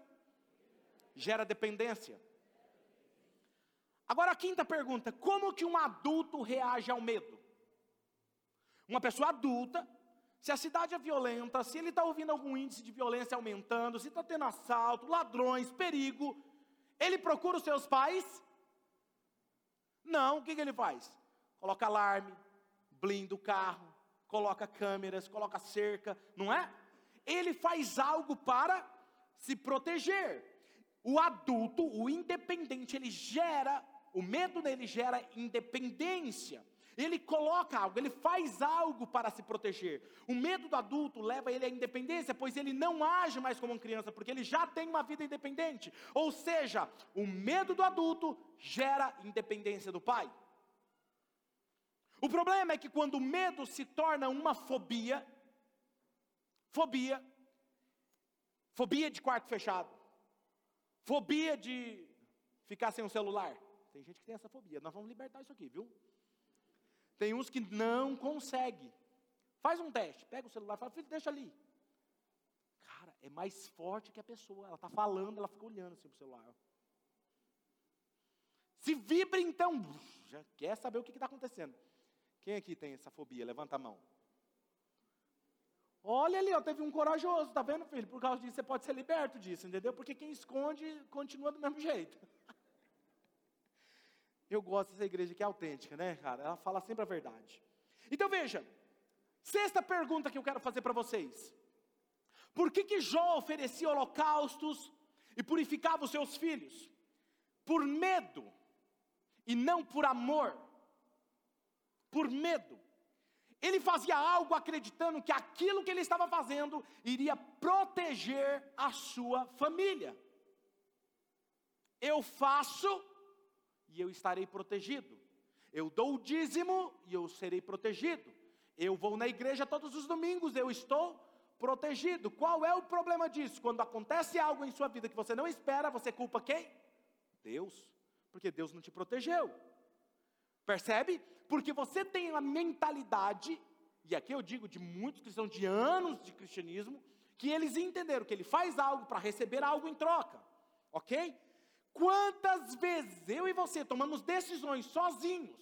[1.14, 2.18] gera dependência.
[4.08, 7.38] Agora a quinta pergunta: como que um adulto reage ao medo?
[8.88, 9.86] Uma pessoa adulta,
[10.40, 14.08] se a cidade é violenta, se ele está ouvindo algum índice de violência aumentando, se
[14.08, 16.42] está tendo assalto, ladrões, perigo,
[16.98, 18.24] ele procura os seus pais?
[20.02, 21.14] Não, o que, que ele faz?
[21.60, 22.34] Coloca alarme,
[22.92, 23.94] blinda o carro,
[24.26, 26.72] coloca câmeras, coloca cerca, não é?
[27.28, 28.84] ele faz algo para
[29.36, 30.42] se proteger.
[31.04, 36.64] O adulto, o independente, ele gera, o medo nele gera independência.
[36.96, 40.02] Ele coloca algo, ele faz algo para se proteger.
[40.26, 43.78] O medo do adulto leva ele à independência, pois ele não age mais como uma
[43.78, 45.92] criança, porque ele já tem uma vida independente.
[46.12, 50.28] Ou seja, o medo do adulto gera independência do pai.
[52.20, 55.24] O problema é que quando o medo se torna uma fobia,
[56.70, 57.24] Fobia.
[58.74, 59.92] Fobia de quarto fechado.
[61.04, 62.06] Fobia de
[62.66, 63.56] ficar sem o celular.
[63.98, 64.78] Tem gente que tem essa fobia.
[64.78, 65.90] Nós vamos libertar isso aqui, viu?
[67.18, 68.92] Tem uns que não conseguem.
[69.60, 71.52] Faz um teste, pega o celular, fala, filho, deixa ali.
[72.84, 74.68] Cara, é mais forte que a pessoa.
[74.68, 76.54] Ela está falando, ela fica olhando assim para o celular.
[78.76, 79.84] Se vibra então,
[80.26, 81.74] já quer saber o que está acontecendo.
[82.42, 83.44] Quem aqui tem essa fobia?
[83.44, 83.98] Levanta a mão.
[86.04, 88.06] Olha ali, ó, teve um corajoso, tá vendo, filho?
[88.06, 89.92] Por causa disso você pode ser liberto disso, entendeu?
[89.92, 92.16] Porque quem esconde continua do mesmo jeito.
[94.50, 96.42] Eu gosto dessa igreja que é autêntica, né, cara?
[96.42, 97.62] Ela fala sempre a verdade.
[98.10, 98.66] Então veja,
[99.42, 101.54] sexta pergunta que eu quero fazer para vocês.
[102.54, 104.90] Por que que Jó oferecia holocaustos
[105.36, 106.90] e purificava os seus filhos?
[107.64, 108.50] Por medo
[109.46, 110.56] e não por amor.
[112.10, 112.78] Por medo.
[113.60, 120.16] Ele fazia algo acreditando que aquilo que ele estava fazendo iria proteger a sua família.
[122.00, 122.88] Eu faço
[123.88, 125.18] e eu estarei protegido.
[125.72, 128.32] Eu dou o dízimo e eu serei protegido.
[128.76, 131.18] Eu vou na igreja todos os domingos, eu estou
[131.58, 132.30] protegido.
[132.30, 133.60] Qual é o problema disso?
[133.60, 136.70] Quando acontece algo em sua vida que você não espera, você culpa quem?
[137.42, 137.88] Deus,
[138.30, 139.50] porque Deus não te protegeu.
[140.64, 141.20] Percebe?
[141.48, 143.60] Porque você tem a mentalidade,
[144.04, 147.02] e aqui eu digo de muitos cristãos de anos de cristianismo,
[147.36, 150.38] que eles entenderam que ele faz algo para receber algo em troca.
[150.92, 151.34] Ok?
[151.98, 155.60] Quantas vezes eu e você tomamos decisões sozinhos,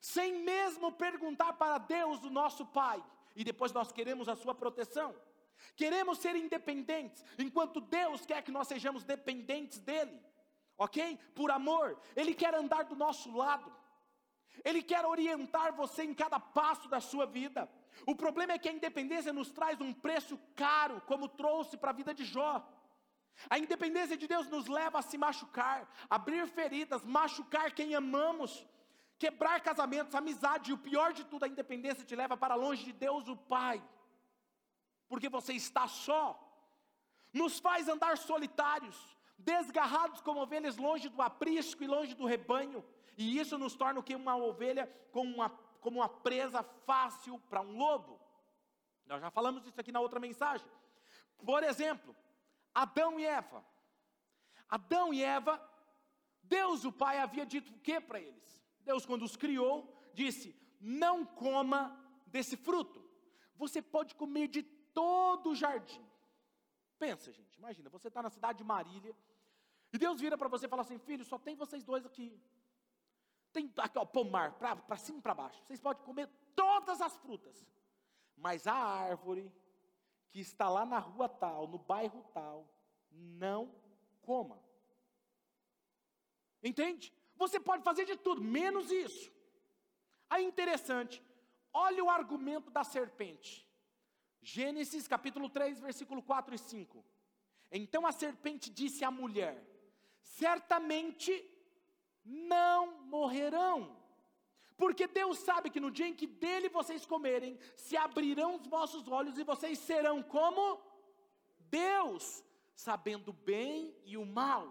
[0.00, 3.04] sem mesmo perguntar para Deus, o nosso Pai,
[3.36, 5.14] e depois nós queremos a sua proteção?
[5.76, 10.18] Queremos ser independentes, enquanto Deus quer que nós sejamos dependentes dEle,
[10.78, 11.18] ok?
[11.34, 13.70] Por amor, Ele quer andar do nosso lado,
[14.64, 17.68] ele quer orientar você em cada passo da sua vida.
[18.06, 21.94] O problema é que a independência nos traz um preço caro, como trouxe para a
[21.94, 22.64] vida de Jó.
[23.50, 28.66] A independência de Deus nos leva a se machucar, abrir feridas, machucar quem amamos,
[29.18, 32.92] quebrar casamentos, amizade, e o pior de tudo, a independência te leva para longe de
[32.92, 33.82] Deus, o Pai,
[35.08, 36.40] porque você está só,
[37.32, 42.84] nos faz andar solitários, desgarrados como ovelhas longe do aprisco e longe do rebanho,
[43.16, 44.14] e isso nos torna o que?
[44.14, 48.20] Uma ovelha como uma, como uma presa fácil para um lobo.
[49.06, 50.66] Nós já falamos isso aqui na outra mensagem.
[51.44, 52.16] Por exemplo,
[52.74, 53.64] Adão e Eva.
[54.68, 55.62] Adão e Eva,
[56.42, 58.62] Deus o Pai havia dito o que para eles?
[58.80, 59.74] Deus, quando os criou,
[60.12, 63.02] disse: Não coma desse fruto.
[63.54, 66.04] Você pode comer de todo o jardim.
[66.98, 69.14] Pensa, gente, imagina, você está na cidade de Marília,
[69.92, 72.40] e Deus vira para você e fala assim: Filho, só tem vocês dois aqui.
[73.52, 75.62] Tem aqui, ó, pomar, para cima e para baixo.
[75.64, 77.64] Vocês podem comer todas as frutas.
[78.36, 79.52] Mas a árvore
[80.34, 82.68] que está lá na rua tal, no bairro tal,
[83.08, 83.72] não
[84.20, 84.60] coma.
[86.60, 87.14] Entende?
[87.36, 89.32] Você pode fazer de tudo, menos isso.
[90.28, 91.22] Aí interessante,
[91.72, 93.64] olha o argumento da serpente.
[94.42, 97.04] Gênesis capítulo 3, versículo 4 e 5.
[97.70, 99.64] Então a serpente disse à mulher:
[100.20, 101.48] Certamente
[102.24, 103.96] não morrerão.
[104.84, 109.08] Porque Deus sabe que no dia em que dele vocês comerem, se abrirão os vossos
[109.08, 110.78] olhos e vocês serão como
[111.70, 112.44] Deus,
[112.74, 114.68] sabendo o bem e o mal.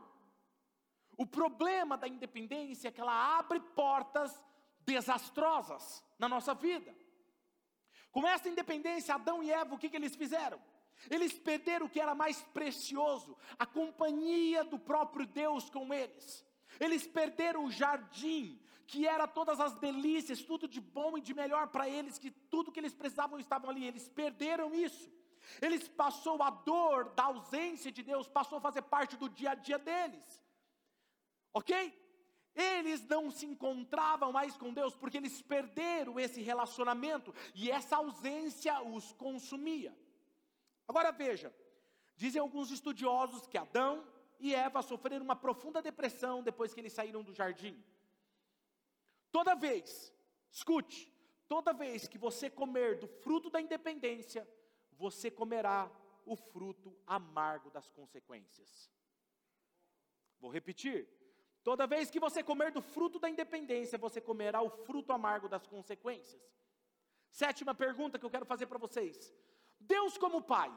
[1.18, 4.40] O problema da independência é que ela abre portas
[4.82, 6.96] desastrosas na nossa vida.
[8.12, 10.62] Com essa independência, Adão e Eva, o que, que eles fizeram?
[11.10, 16.46] Eles perderam o que era mais precioso, a companhia do próprio Deus com eles.
[16.80, 21.68] Eles perderam o jardim, que era todas as delícias, tudo de bom e de melhor
[21.68, 23.86] para eles, que tudo que eles precisavam estavam ali.
[23.86, 25.12] Eles perderam isso.
[25.62, 29.56] Eles passou a dor da ausência de Deus, passou a fazer parte do dia a
[29.56, 30.42] dia deles.
[31.54, 32.02] OK?
[32.56, 38.82] Eles não se encontravam mais com Deus porque eles perderam esse relacionamento e essa ausência
[38.82, 39.96] os consumia.
[40.88, 41.54] Agora veja,
[42.16, 44.06] dizem alguns estudiosos que Adão
[44.44, 47.82] e Eva sofreram uma profunda depressão depois que eles saíram do jardim.
[49.32, 50.14] Toda vez,
[50.52, 51.10] escute,
[51.48, 54.46] toda vez que você comer do fruto da independência,
[54.92, 55.90] você comerá
[56.26, 58.92] o fruto amargo das consequências.
[60.42, 61.08] Vou repetir.
[61.64, 65.66] Toda vez que você comer do fruto da independência, você comerá o fruto amargo das
[65.66, 66.44] consequências.
[67.32, 69.34] Sétima pergunta que eu quero fazer para vocês:
[69.80, 70.70] Deus, como Pai,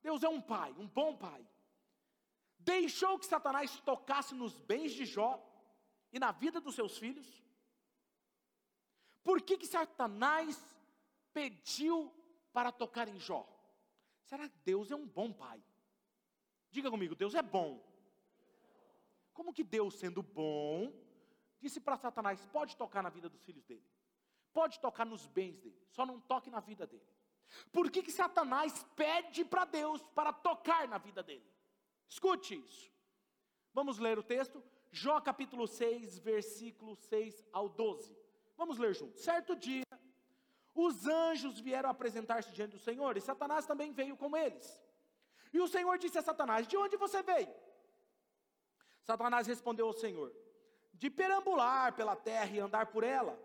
[0.00, 1.46] Deus é um Pai, um bom Pai
[2.58, 5.42] deixou que Satanás tocasse nos bens de Jó
[6.12, 7.42] e na vida dos seus filhos?
[9.22, 10.58] Por que, que Satanás
[11.32, 12.12] pediu
[12.52, 13.46] para tocar em Jó?
[14.24, 15.62] Será que Deus é um bom pai?
[16.70, 17.82] Diga comigo, Deus é bom.
[19.32, 20.92] Como que Deus, sendo bom,
[21.60, 23.84] disse para Satanás: pode tocar na vida dos filhos dele,
[24.52, 27.06] pode tocar nos bens dele, só não toque na vida dele.
[27.72, 31.46] Por que, que Satanás pede para Deus para tocar na vida dele?
[32.08, 32.90] Escute isso.
[33.72, 38.16] Vamos ler o texto, Jó capítulo 6, versículo 6 ao 12.
[38.56, 39.22] Vamos ler juntos.
[39.22, 39.84] Certo dia,
[40.74, 44.80] os anjos vieram apresentar-se diante do Senhor, e Satanás também veio com eles.
[45.52, 47.54] E o Senhor disse a Satanás: De onde você veio?
[49.02, 50.34] Satanás respondeu ao Senhor:
[50.94, 53.38] De perambular pela terra e andar por ela.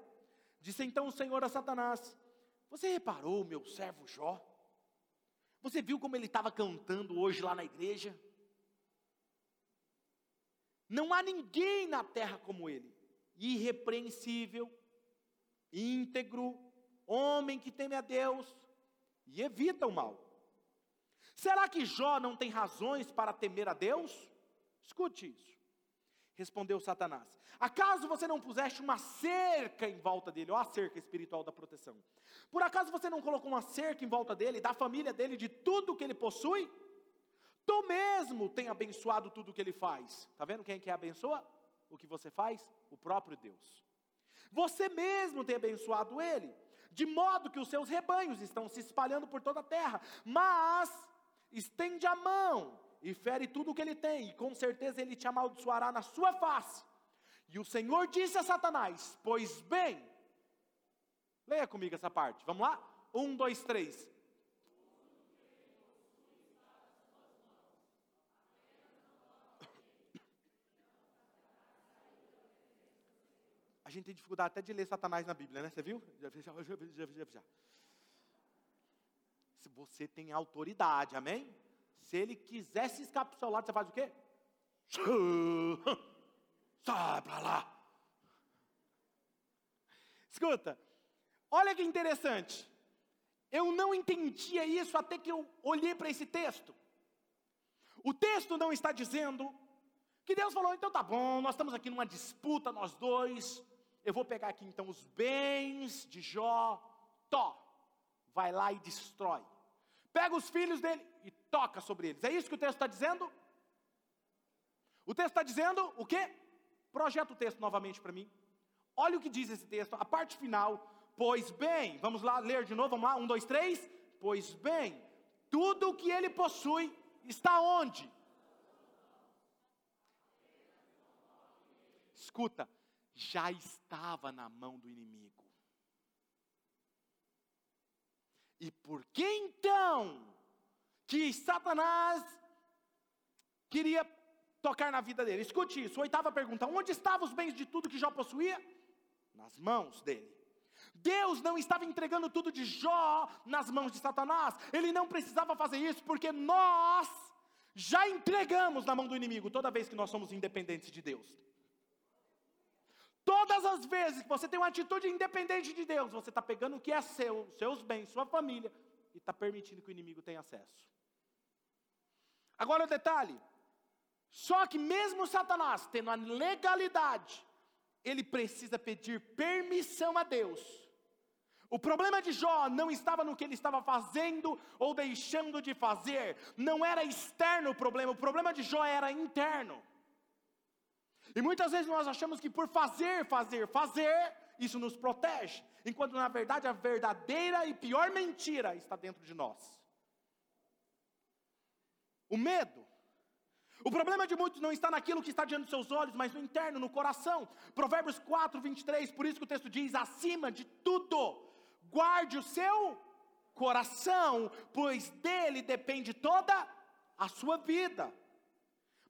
[0.61, 2.17] Disse então o Senhor a Satanás:
[2.69, 4.41] Você reparou, meu servo Jó?
[5.61, 8.17] Você viu como ele estava cantando hoje lá na igreja?
[10.87, 12.93] Não há ninguém na terra como ele,
[13.35, 14.71] irrepreensível,
[15.71, 16.57] íntegro,
[17.05, 18.47] homem que teme a Deus
[19.25, 20.19] e evita o mal.
[21.35, 24.29] Será que Jó não tem razões para temer a Deus?
[24.83, 25.57] Escute isso.
[26.35, 27.27] Respondeu Satanás:
[27.59, 31.95] Acaso você não puseste uma cerca em volta dele, ou a cerca espiritual da proteção?
[32.51, 35.95] Por acaso você não colocou uma cerca em volta dele, da família dele, de tudo
[35.95, 36.69] que ele possui?
[37.65, 40.27] Tu mesmo tem abençoado tudo o que ele faz.
[40.31, 41.45] Está vendo quem é que abençoa?
[41.89, 42.67] O que você faz?
[42.89, 43.83] O próprio Deus.
[44.51, 46.53] Você mesmo tem abençoado ele,
[46.91, 50.01] de modo que os seus rebanhos estão se espalhando por toda a terra.
[50.23, 50.91] Mas
[51.51, 55.27] estende a mão e fere tudo o que ele tem, e com certeza ele te
[55.27, 56.83] amaldiçoará na sua face.
[57.49, 60.03] E o Senhor disse a Satanás: Pois bem,
[61.45, 62.81] leia comigo essa parte, vamos lá?
[63.13, 64.07] Um, dois, três.
[73.93, 75.69] Gente tem dificuldade até de ler Satanás na Bíblia, né?
[75.69, 76.01] Você viu?
[76.19, 77.43] Já, já, já, já.
[79.59, 81.55] Se você tem autoridade, amém?
[82.01, 84.11] Se ele quiser se escapar para o seu lado, você faz o quê?
[86.83, 87.69] Sai para lá.
[90.29, 90.77] Escuta,
[91.49, 92.69] olha que interessante.
[93.51, 96.75] Eu não entendia isso até que eu olhei para esse texto.
[98.03, 99.53] O texto não está dizendo
[100.25, 103.63] que Deus falou, então tá bom, nós estamos aqui numa disputa, nós dois,
[104.03, 106.81] eu vou pegar aqui então os bens de Jó,
[107.29, 107.57] Tó,
[108.33, 109.41] vai lá e destrói.
[110.11, 112.23] Pega os filhos dele e toca sobre eles.
[112.23, 113.31] É isso que o texto está dizendo?
[115.05, 116.29] O texto está dizendo o quê?
[116.91, 118.29] Projeta o texto novamente para mim.
[118.95, 120.87] Olha o que diz esse texto, a parte final.
[121.17, 123.89] Pois bem, vamos lá ler de novo, vamos lá, um, dois, três.
[124.19, 125.01] Pois bem,
[125.49, 128.09] tudo o que ele possui está onde?
[132.15, 132.69] Escuta,
[133.15, 135.43] já estava na mão do inimigo.
[138.59, 140.25] E por que então
[141.05, 142.23] que Satanás
[143.69, 144.05] queria
[144.61, 145.41] tocar na vida dele?
[145.41, 148.59] Escute isso, oitava pergunta: onde estavam os bens de tudo que Jó possuía?
[149.33, 150.31] Nas mãos dele.
[150.93, 155.77] Deus não estava entregando tudo de Jó nas mãos de Satanás, ele não precisava fazer
[155.77, 157.09] isso, porque nós
[157.75, 161.27] já entregamos na mão do inimigo toda vez que nós somos independentes de Deus.
[163.25, 166.79] Todas as vezes que você tem uma atitude independente de Deus, você está pegando o
[166.79, 168.71] que é seu, seus bens, sua família,
[169.13, 170.85] e está permitindo que o inimigo tenha acesso.
[172.57, 173.39] Agora o detalhe:
[174.29, 177.45] só que mesmo Satanás tendo a legalidade,
[178.03, 180.61] ele precisa pedir permissão a Deus.
[181.69, 186.37] O problema de Jó não estava no que ele estava fazendo ou deixando de fazer,
[186.55, 189.81] não era externo o problema, o problema de Jó era interno.
[191.35, 196.27] E muitas vezes nós achamos que por fazer, fazer, fazer, isso nos protege, enquanto na
[196.27, 199.57] verdade a verdadeira e pior mentira está dentro de nós.
[202.29, 202.83] O medo.
[203.83, 206.39] O problema de muitos não está naquilo que está diante dos seus olhos, mas no
[206.39, 207.47] interno, no coração.
[207.75, 211.43] Provérbios 4, 23, por isso que o texto diz: acima de tudo,
[211.89, 212.97] guarde o seu
[213.53, 216.67] coração, pois dele depende toda
[217.17, 218.13] a sua vida.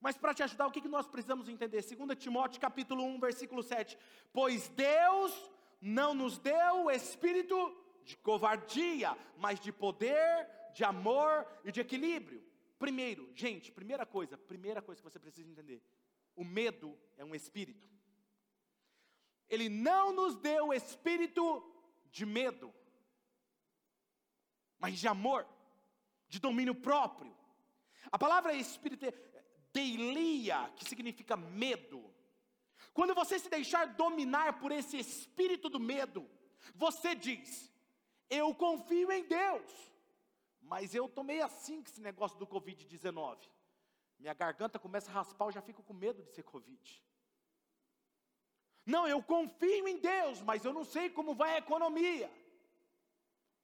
[0.04, 1.82] Mas para te ajudar, o que, que nós precisamos entender?
[1.82, 3.98] 2 Timóteo capítulo 1, versículo 7.
[4.34, 7.56] Pois Deus não nos deu o espírito
[8.04, 12.44] de covardia, mas de poder, de amor e de equilíbrio.
[12.78, 15.82] Primeiro, gente, primeira coisa, primeira coisa que você precisa entender:
[16.36, 17.88] o medo é um espírito.
[19.48, 21.64] Ele não nos deu o espírito
[22.12, 22.74] de medo,
[24.78, 25.48] mas de amor,
[26.28, 27.34] de domínio próprio.
[28.12, 29.06] A palavra espírito
[29.74, 32.14] deilia, que significa medo.
[32.94, 36.30] Quando você se deixar dominar por esse espírito do medo,
[36.76, 37.72] você diz:
[38.30, 39.92] Eu confio em Deus,
[40.62, 43.38] mas eu tomei assim com esse negócio do Covid-19.
[44.20, 47.04] Minha garganta começa a raspar, eu já fico com medo de ser Covid.
[48.86, 52.30] Não, eu confio em Deus, mas eu não sei como vai a economia.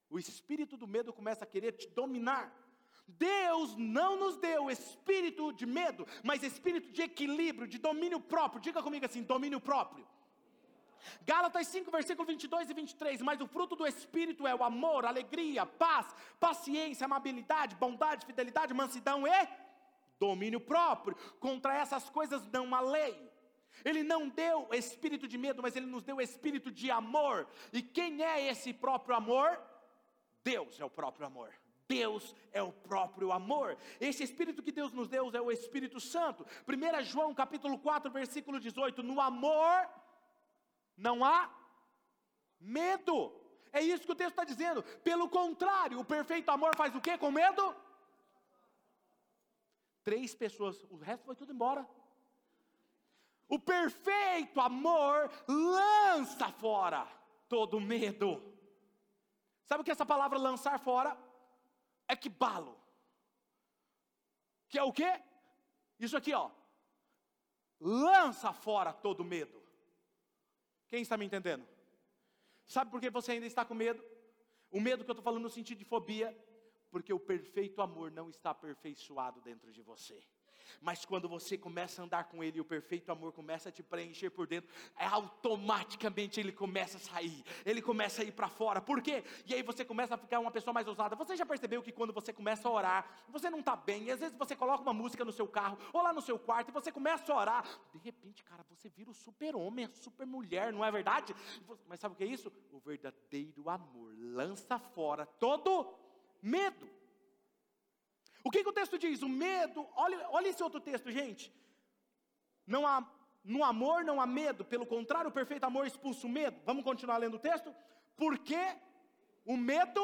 [0.10, 2.52] O espírito do medo começa a querer te dominar.
[3.18, 8.62] Deus não nos deu espírito de medo, mas espírito de equilíbrio, de domínio próprio.
[8.62, 10.06] Diga comigo assim: domínio próprio.
[11.26, 13.22] Gálatas 5, versículo 22 e 23.
[13.22, 16.08] Mas o fruto do Espírito é o amor, alegria, paz,
[16.40, 19.48] paciência, amabilidade, bondade, fidelidade, mansidão e
[20.20, 21.16] domínio próprio.
[21.40, 23.30] Contra essas coisas não há lei.
[23.86, 27.48] Ele não deu espírito de medo, mas ele nos deu espírito de amor.
[27.72, 29.60] E quem é esse próprio amor?
[30.44, 31.54] Deus é o próprio amor.
[31.90, 33.76] Deus é o próprio amor.
[34.00, 36.46] Esse Espírito que Deus nos deu é o Espírito Santo.
[36.68, 39.90] 1 João capítulo 4, versículo 18: No amor
[40.96, 41.50] não há
[42.60, 43.34] medo.
[43.74, 44.84] É isso que o texto está dizendo.
[45.04, 47.76] Pelo contrário, o perfeito amor faz o que com medo?
[50.04, 51.88] Três pessoas, o resto foi tudo embora.
[53.48, 57.08] O perfeito amor lança fora
[57.48, 58.44] todo medo.
[59.66, 61.18] Sabe o que essa palavra lançar fora?
[62.10, 62.78] Equibalo.
[64.68, 65.22] Que é o quê?
[66.00, 66.52] Isso aqui, ó.
[67.80, 69.62] Lança fora todo medo.
[70.88, 71.68] Quem está me entendendo?
[72.66, 74.04] Sabe por que você ainda está com medo?
[74.70, 76.38] O medo que eu estou falando no sentido de fobia,
[76.92, 80.22] porque o perfeito amor não está aperfeiçoado dentro de você.
[80.82, 84.30] Mas quando você começa a andar com Ele, o perfeito amor começa a te preencher
[84.30, 88.82] por dentro, é automaticamente ele começa a sair, ele começa a ir para fora.
[88.82, 89.24] Por quê?
[89.46, 91.16] E aí você começa a ficar uma pessoa mais ousada.
[91.16, 94.20] Você já percebeu que quando você começa a orar, você não está bem, e às
[94.20, 96.92] vezes você coloca uma música no seu carro, ou lá no seu quarto, e você
[96.92, 97.66] começa a orar.
[97.92, 101.36] De repente, cara, você vira o super-homem, a super-mulher, não é verdade?
[101.88, 102.52] Mas sabe o que é isso?
[102.72, 105.94] O verdadeiro amor lança fora todo
[106.42, 106.99] medo.
[108.44, 109.22] O que, que o texto diz?
[109.22, 111.54] O medo, olha, olha esse outro texto, gente.
[112.66, 113.06] Não há,
[113.44, 116.60] no amor não há medo, pelo contrário, o perfeito amor expulsa o medo.
[116.66, 117.74] Vamos continuar lendo o texto?
[118.16, 118.60] Porque
[119.46, 120.02] o medo.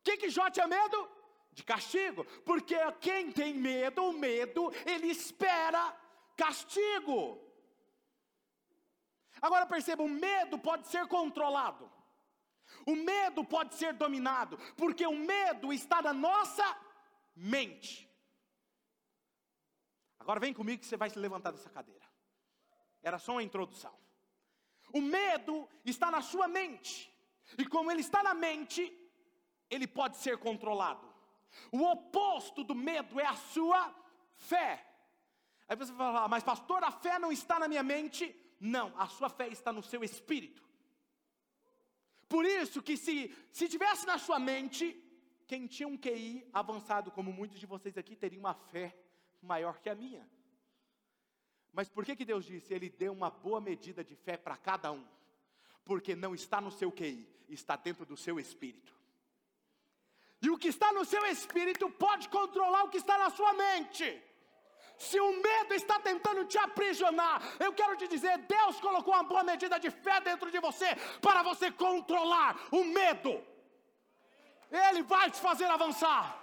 [0.00, 1.08] O que, que Jó tinha medo?
[1.52, 2.24] De castigo.
[2.44, 5.96] Porque quem tem medo, o medo, ele espera
[6.36, 7.45] castigo.
[9.40, 11.90] Agora perceba: o medo pode ser controlado,
[12.86, 16.64] o medo pode ser dominado, porque o medo está na nossa
[17.34, 18.10] mente.
[20.18, 22.04] Agora vem comigo que você vai se levantar dessa cadeira.
[23.02, 23.94] Era só uma introdução.
[24.92, 27.12] O medo está na sua mente,
[27.58, 28.92] e como ele está na mente,
[29.70, 31.06] ele pode ser controlado.
[31.70, 33.94] O oposto do medo é a sua
[34.34, 34.84] fé.
[35.68, 38.34] Aí você vai falar, mas pastor, a fé não está na minha mente?
[38.58, 40.62] Não, a sua fé está no seu espírito.
[42.28, 45.00] Por isso que se, se tivesse na sua mente,
[45.46, 48.96] quem tinha um QI avançado, como muitos de vocês aqui, teria uma fé
[49.40, 50.28] maior que a minha.
[51.72, 52.72] Mas por que, que Deus disse?
[52.72, 55.06] Ele deu uma boa medida de fé para cada um.
[55.84, 58.96] Porque não está no seu QI, está dentro do seu espírito.
[60.42, 64.22] E o que está no seu espírito pode controlar o que está na sua mente.
[64.98, 69.44] Se o medo está tentando te aprisionar, eu quero te dizer: Deus colocou uma boa
[69.44, 73.44] medida de fé dentro de você para você controlar o medo.
[74.70, 76.42] Ele vai te fazer avançar.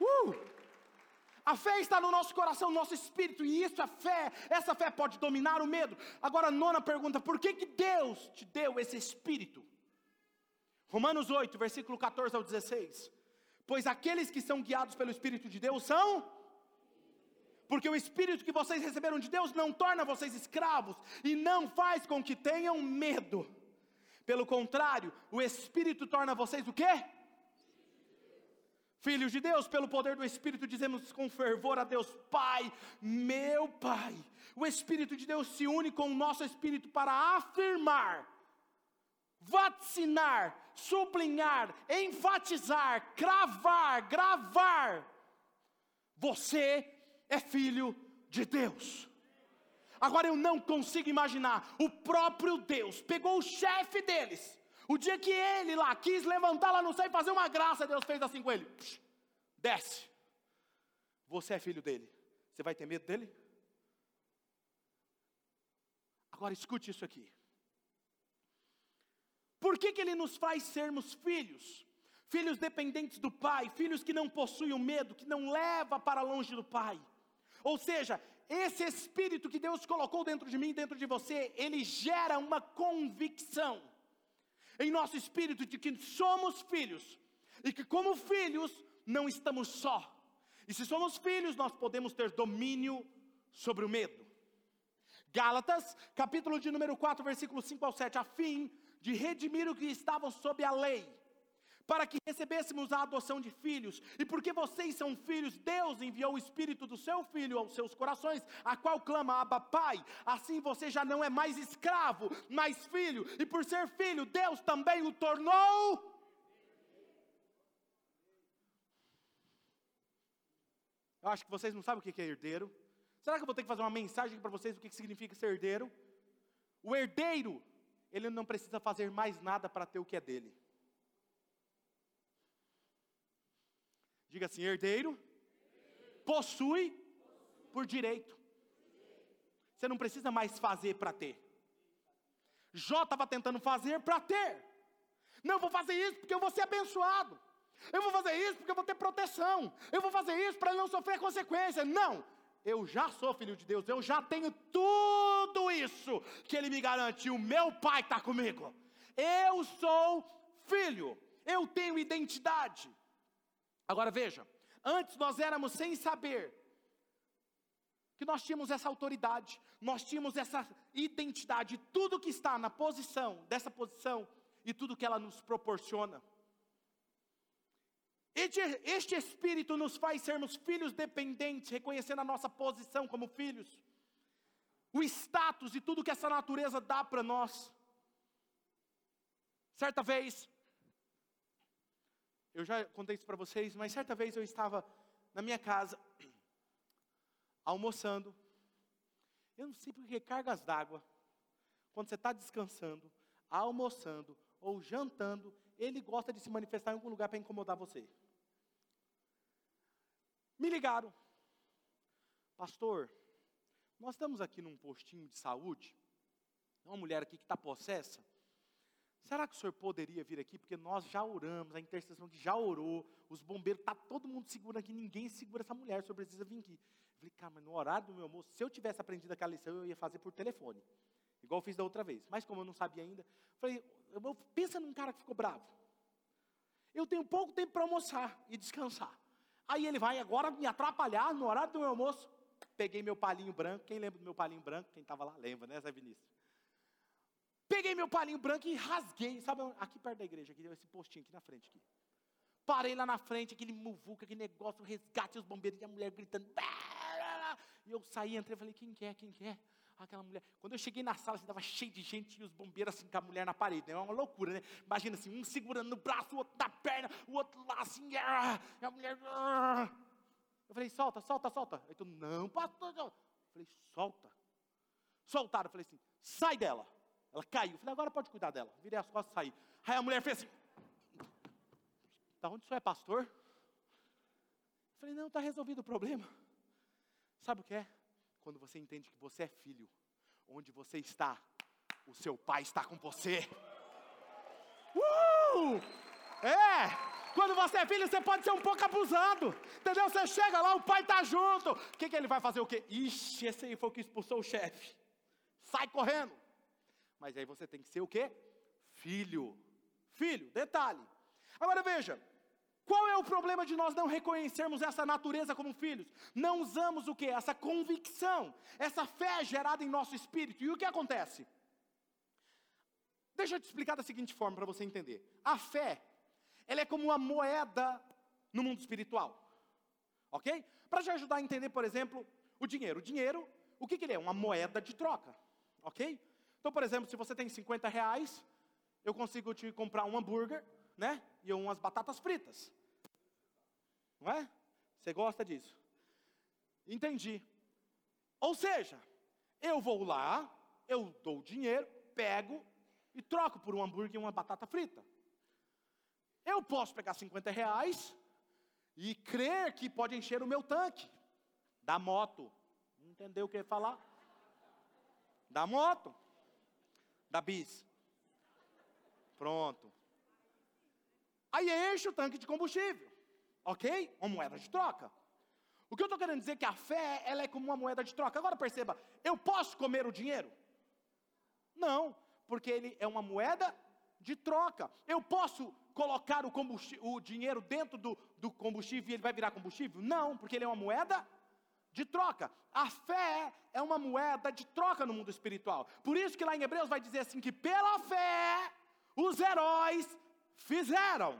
[0.00, 0.34] Uh!
[1.46, 4.32] A fé está no nosso coração, no nosso espírito, e isso é fé.
[4.50, 5.96] Essa fé pode dominar o medo.
[6.20, 9.64] Agora, nona pergunta: por que, que Deus te deu esse espírito?
[10.88, 13.15] Romanos 8, versículo 14 ao 16.
[13.66, 16.24] Pois aqueles que são guiados pelo Espírito de Deus são.
[17.68, 22.06] Porque o Espírito que vocês receberam de Deus não torna vocês escravos e não faz
[22.06, 23.48] com que tenham medo.
[24.24, 27.04] Pelo contrário, o Espírito torna vocês o quê?
[28.98, 34.14] Filhos de Deus, pelo poder do Espírito, dizemos com fervor a Deus, Pai, meu Pai.
[34.54, 38.35] O Espírito de Deus se une com o nosso Espírito para afirmar
[39.40, 45.04] vaticinar, sublinhar, enfatizar, cravar, gravar.
[46.16, 46.88] Você
[47.28, 47.94] é filho
[48.28, 49.08] de Deus.
[50.00, 55.30] Agora eu não consigo imaginar, o próprio Deus pegou o chefe deles, o dia que
[55.30, 58.52] ele lá quis levantar lá no céu e fazer uma graça, Deus fez assim com
[58.52, 58.66] ele:
[59.58, 60.06] desce,
[61.26, 62.08] você é filho dele,
[62.52, 63.32] você vai ter medo dele?
[66.30, 67.32] Agora escute isso aqui.
[69.66, 71.84] Por que, que Ele nos faz sermos filhos?
[72.28, 76.54] Filhos dependentes do Pai, filhos que não possuem o medo, que não leva para longe
[76.54, 76.96] do Pai.
[77.64, 82.38] Ou seja, esse Espírito que Deus colocou dentro de mim, dentro de você, ele gera
[82.38, 83.82] uma convicção
[84.78, 87.18] em nosso espírito de que somos filhos
[87.64, 88.70] e que, como filhos,
[89.04, 89.98] não estamos só.
[90.68, 93.04] E se somos filhos, nós podemos ter domínio
[93.50, 94.24] sobre o medo.
[95.32, 98.70] Gálatas, capítulo de número 4, versículo 5 ao 7, a fim
[99.06, 101.02] de redimir o que estavam sob a lei,
[101.90, 106.40] para que recebêssemos a adoção de filhos, e porque vocês são filhos, Deus enviou o
[106.44, 109.96] Espírito do seu Filho aos seus corações, a qual clama Abba Pai,
[110.34, 112.26] assim você já não é mais escravo,
[112.58, 115.84] mas filho, e por ser filho, Deus também o tornou.
[121.22, 122.66] Eu acho que vocês não sabem o que é herdeiro.
[123.20, 125.48] Será que eu vou ter que fazer uma mensagem para vocês do que significa ser
[125.54, 125.86] herdeiro?
[126.82, 127.54] O herdeiro
[128.16, 130.50] ele não precisa fazer mais nada para ter o que é dele.
[134.30, 135.18] Diga assim: herdeiro
[136.24, 136.84] possui
[137.72, 138.34] por direito.
[139.74, 141.34] Você não precisa mais fazer para ter.
[142.72, 144.64] Jó estava tentando fazer para ter.
[145.44, 147.38] Não, vou fazer isso porque eu vou ser abençoado.
[147.92, 149.72] Eu vou fazer isso porque eu vou ter proteção.
[149.92, 151.86] Eu vou fazer isso para não sofrer consequências.
[151.86, 152.24] Não,
[152.66, 157.30] eu já sou filho de Deus, eu já tenho tudo isso que Ele me garante,
[157.30, 158.74] o meu Pai está comigo.
[159.16, 160.28] Eu sou
[160.64, 162.90] filho, eu tenho identidade.
[163.86, 164.44] Agora veja,
[164.84, 166.52] antes nós éramos sem saber
[168.16, 173.70] que nós tínhamos essa autoridade, nós tínhamos essa identidade, tudo que está na posição, dessa
[173.70, 174.26] posição,
[174.64, 176.20] e tudo que ela nos proporciona.
[178.36, 183.80] Este, este Espírito nos faz sermos filhos dependentes, reconhecendo a nossa posição como filhos,
[184.92, 187.72] o status e tudo que essa natureza dá para nós.
[189.74, 190.46] Certa vez,
[192.52, 194.86] eu já contei isso para vocês, mas certa vez eu estava
[195.32, 195.98] na minha casa,
[197.64, 198.36] almoçando.
[199.56, 201.02] Eu não sei porque cargas d'água,
[201.94, 203.10] quando você está descansando,
[203.48, 208.06] almoçando ou jantando, ele gosta de se manifestar em algum lugar para incomodar você.
[210.58, 211.12] Me ligaram.
[212.56, 213.10] Pastor,
[213.98, 215.94] nós estamos aqui num postinho de saúde.
[216.84, 218.24] Uma mulher aqui que está possessa.
[219.24, 220.56] Será que o senhor poderia vir aqui?
[220.56, 224.78] Porque nós já oramos, a intercessão que já orou, os bombeiros, está todo mundo seguro
[224.78, 226.74] aqui, ninguém segura essa mulher, o senhor precisa vir aqui.
[226.74, 229.74] Eu falei, cara, mas no horário do meu almoço, se eu tivesse aprendido aquela lição,
[229.74, 230.80] eu ia fazer por telefone.
[231.42, 232.24] Igual eu fiz da outra vez.
[232.28, 233.26] Mas como eu não sabia ainda,
[233.58, 233.82] falei,
[234.54, 235.66] pensa num cara que ficou bravo.
[236.94, 239.18] Eu tenho pouco tempo para almoçar e descansar.
[239.68, 242.28] Aí ele vai agora me atrapalhar no horário do meu almoço.
[242.76, 243.84] Peguei meu palinho branco.
[243.84, 244.90] Quem lembra do meu palinho branco?
[244.92, 246.26] Quem estava lá lembra, né, Zé Vinícius?
[247.68, 251.32] Peguei meu palinho branco e rasguei, sabe, aqui perto da igreja, aqui, esse postinho aqui
[251.32, 251.68] na frente.
[251.68, 251.82] Aqui.
[252.64, 256.46] Parei lá na frente, aquele muvuca, aquele negócio, resgate, os bombeiros e a mulher gritando.
[257.84, 259.58] E eu saí, entrei e falei, quem quer, quem quer?
[259.98, 260.42] Aquela mulher.
[260.60, 263.16] Quando eu cheguei na sala, estava assim, cheio de gente e os bombeiros assim com
[263.16, 263.86] a mulher na parede.
[263.86, 263.94] Né?
[263.94, 264.62] É uma loucura, né?
[264.84, 268.60] Imagina assim, um segurando no braço, o outro na perna, o outro lá assim, ah,
[268.80, 269.18] e a mulher.
[269.22, 269.88] Ah.
[270.68, 271.82] Eu falei, solta, solta, solta.
[271.88, 272.94] Aí tu, não, pastor.
[272.96, 273.12] Eu
[273.52, 274.30] falei, solta.
[275.24, 276.86] Soltaram, eu falei assim, sai dela.
[277.32, 277.72] Ela caiu.
[277.72, 278.72] Eu falei, agora pode cuidar dela.
[278.82, 279.54] Virei as costas e saí.
[279.86, 280.48] Aí a mulher fez assim.
[282.40, 283.22] Da onde senhor é pastor?
[283.22, 286.28] Eu falei, não, está resolvido o problema.
[287.40, 287.86] Sabe o que é?
[288.46, 289.88] Quando você entende que você é filho,
[290.46, 291.36] onde você está,
[292.06, 293.40] o seu pai está com você.
[294.94, 295.80] Uh!
[296.46, 297.34] É!
[297.34, 299.48] Quando você é filho, você pode ser um pouco abusado.
[299.80, 300.08] Entendeu?
[300.08, 301.72] Você chega lá, o pai está junto.
[301.72, 302.60] O que, que ele vai fazer?
[302.60, 302.84] O quê?
[302.88, 304.94] Ixi, esse aí foi o que expulsou o chefe.
[305.64, 306.32] Sai correndo.
[307.18, 308.30] Mas aí você tem que ser o quê?
[308.92, 309.58] Filho.
[310.12, 311.04] Filho, detalhe.
[311.58, 312.16] Agora veja,
[312.86, 316.06] qual é o problema de nós não reconhecermos essa natureza como filhos?
[316.32, 317.26] Não usamos o que?
[317.26, 320.62] Essa convicção, essa fé gerada em nosso espírito.
[320.62, 321.44] E o que acontece?
[323.34, 325.20] Deixa eu te explicar da seguinte forma para você entender.
[325.44, 326.00] A fé,
[326.68, 328.00] ela é como uma moeda
[328.52, 329.36] no mundo espiritual.
[330.30, 330.64] Ok?
[330.88, 332.24] Para te ajudar a entender, por exemplo,
[332.60, 333.00] o dinheiro.
[333.00, 333.48] O dinheiro,
[333.80, 334.18] o que, que ele é?
[334.18, 335.34] Uma moeda de troca.
[335.82, 336.18] Ok?
[336.60, 338.44] Então, por exemplo, se você tem 50 reais,
[339.04, 340.64] eu consigo te comprar um hambúrguer,
[340.96, 341.20] né?
[341.42, 342.72] E umas batatas fritas.
[344.26, 344.50] Não é?
[344.98, 345.72] Você gosta disso?
[346.84, 347.40] Entendi.
[348.40, 349.00] Ou seja,
[349.62, 350.52] eu vou lá,
[350.88, 352.60] eu dou o dinheiro, pego
[353.14, 355.04] e troco por um hambúrguer e uma batata frita.
[356.44, 358.12] Eu posso pegar 50 reais
[358.96, 361.08] e crer que pode encher o meu tanque
[361.82, 362.52] da moto.
[363.04, 363.96] Entendeu o que eu ia falar?
[365.48, 366.12] Da moto
[367.30, 367.86] da bis.
[369.38, 369.92] Pronto.
[371.52, 373.05] Aí enche o tanque de combustível.
[373.66, 374.16] Ok?
[374.20, 375.10] Uma moeda de troca.
[375.90, 378.02] O que eu estou querendo dizer é que a fé, ela é como uma moeda
[378.02, 378.38] de troca.
[378.38, 380.50] Agora perceba, eu posso comer o dinheiro?
[381.74, 382.14] Não,
[382.46, 383.74] porque ele é uma moeda
[384.20, 384.88] de troca.
[385.06, 386.52] Eu posso colocar o,
[387.02, 390.00] o dinheiro dentro do, do combustível e ele vai virar combustível?
[390.00, 391.26] Não, porque ele é uma moeda
[391.92, 392.50] de troca.
[392.72, 395.88] A fé é uma moeda de troca no mundo espiritual.
[396.04, 398.70] Por isso que lá em Hebreus vai dizer assim que pela fé
[399.16, 400.06] os heróis
[400.54, 401.38] fizeram.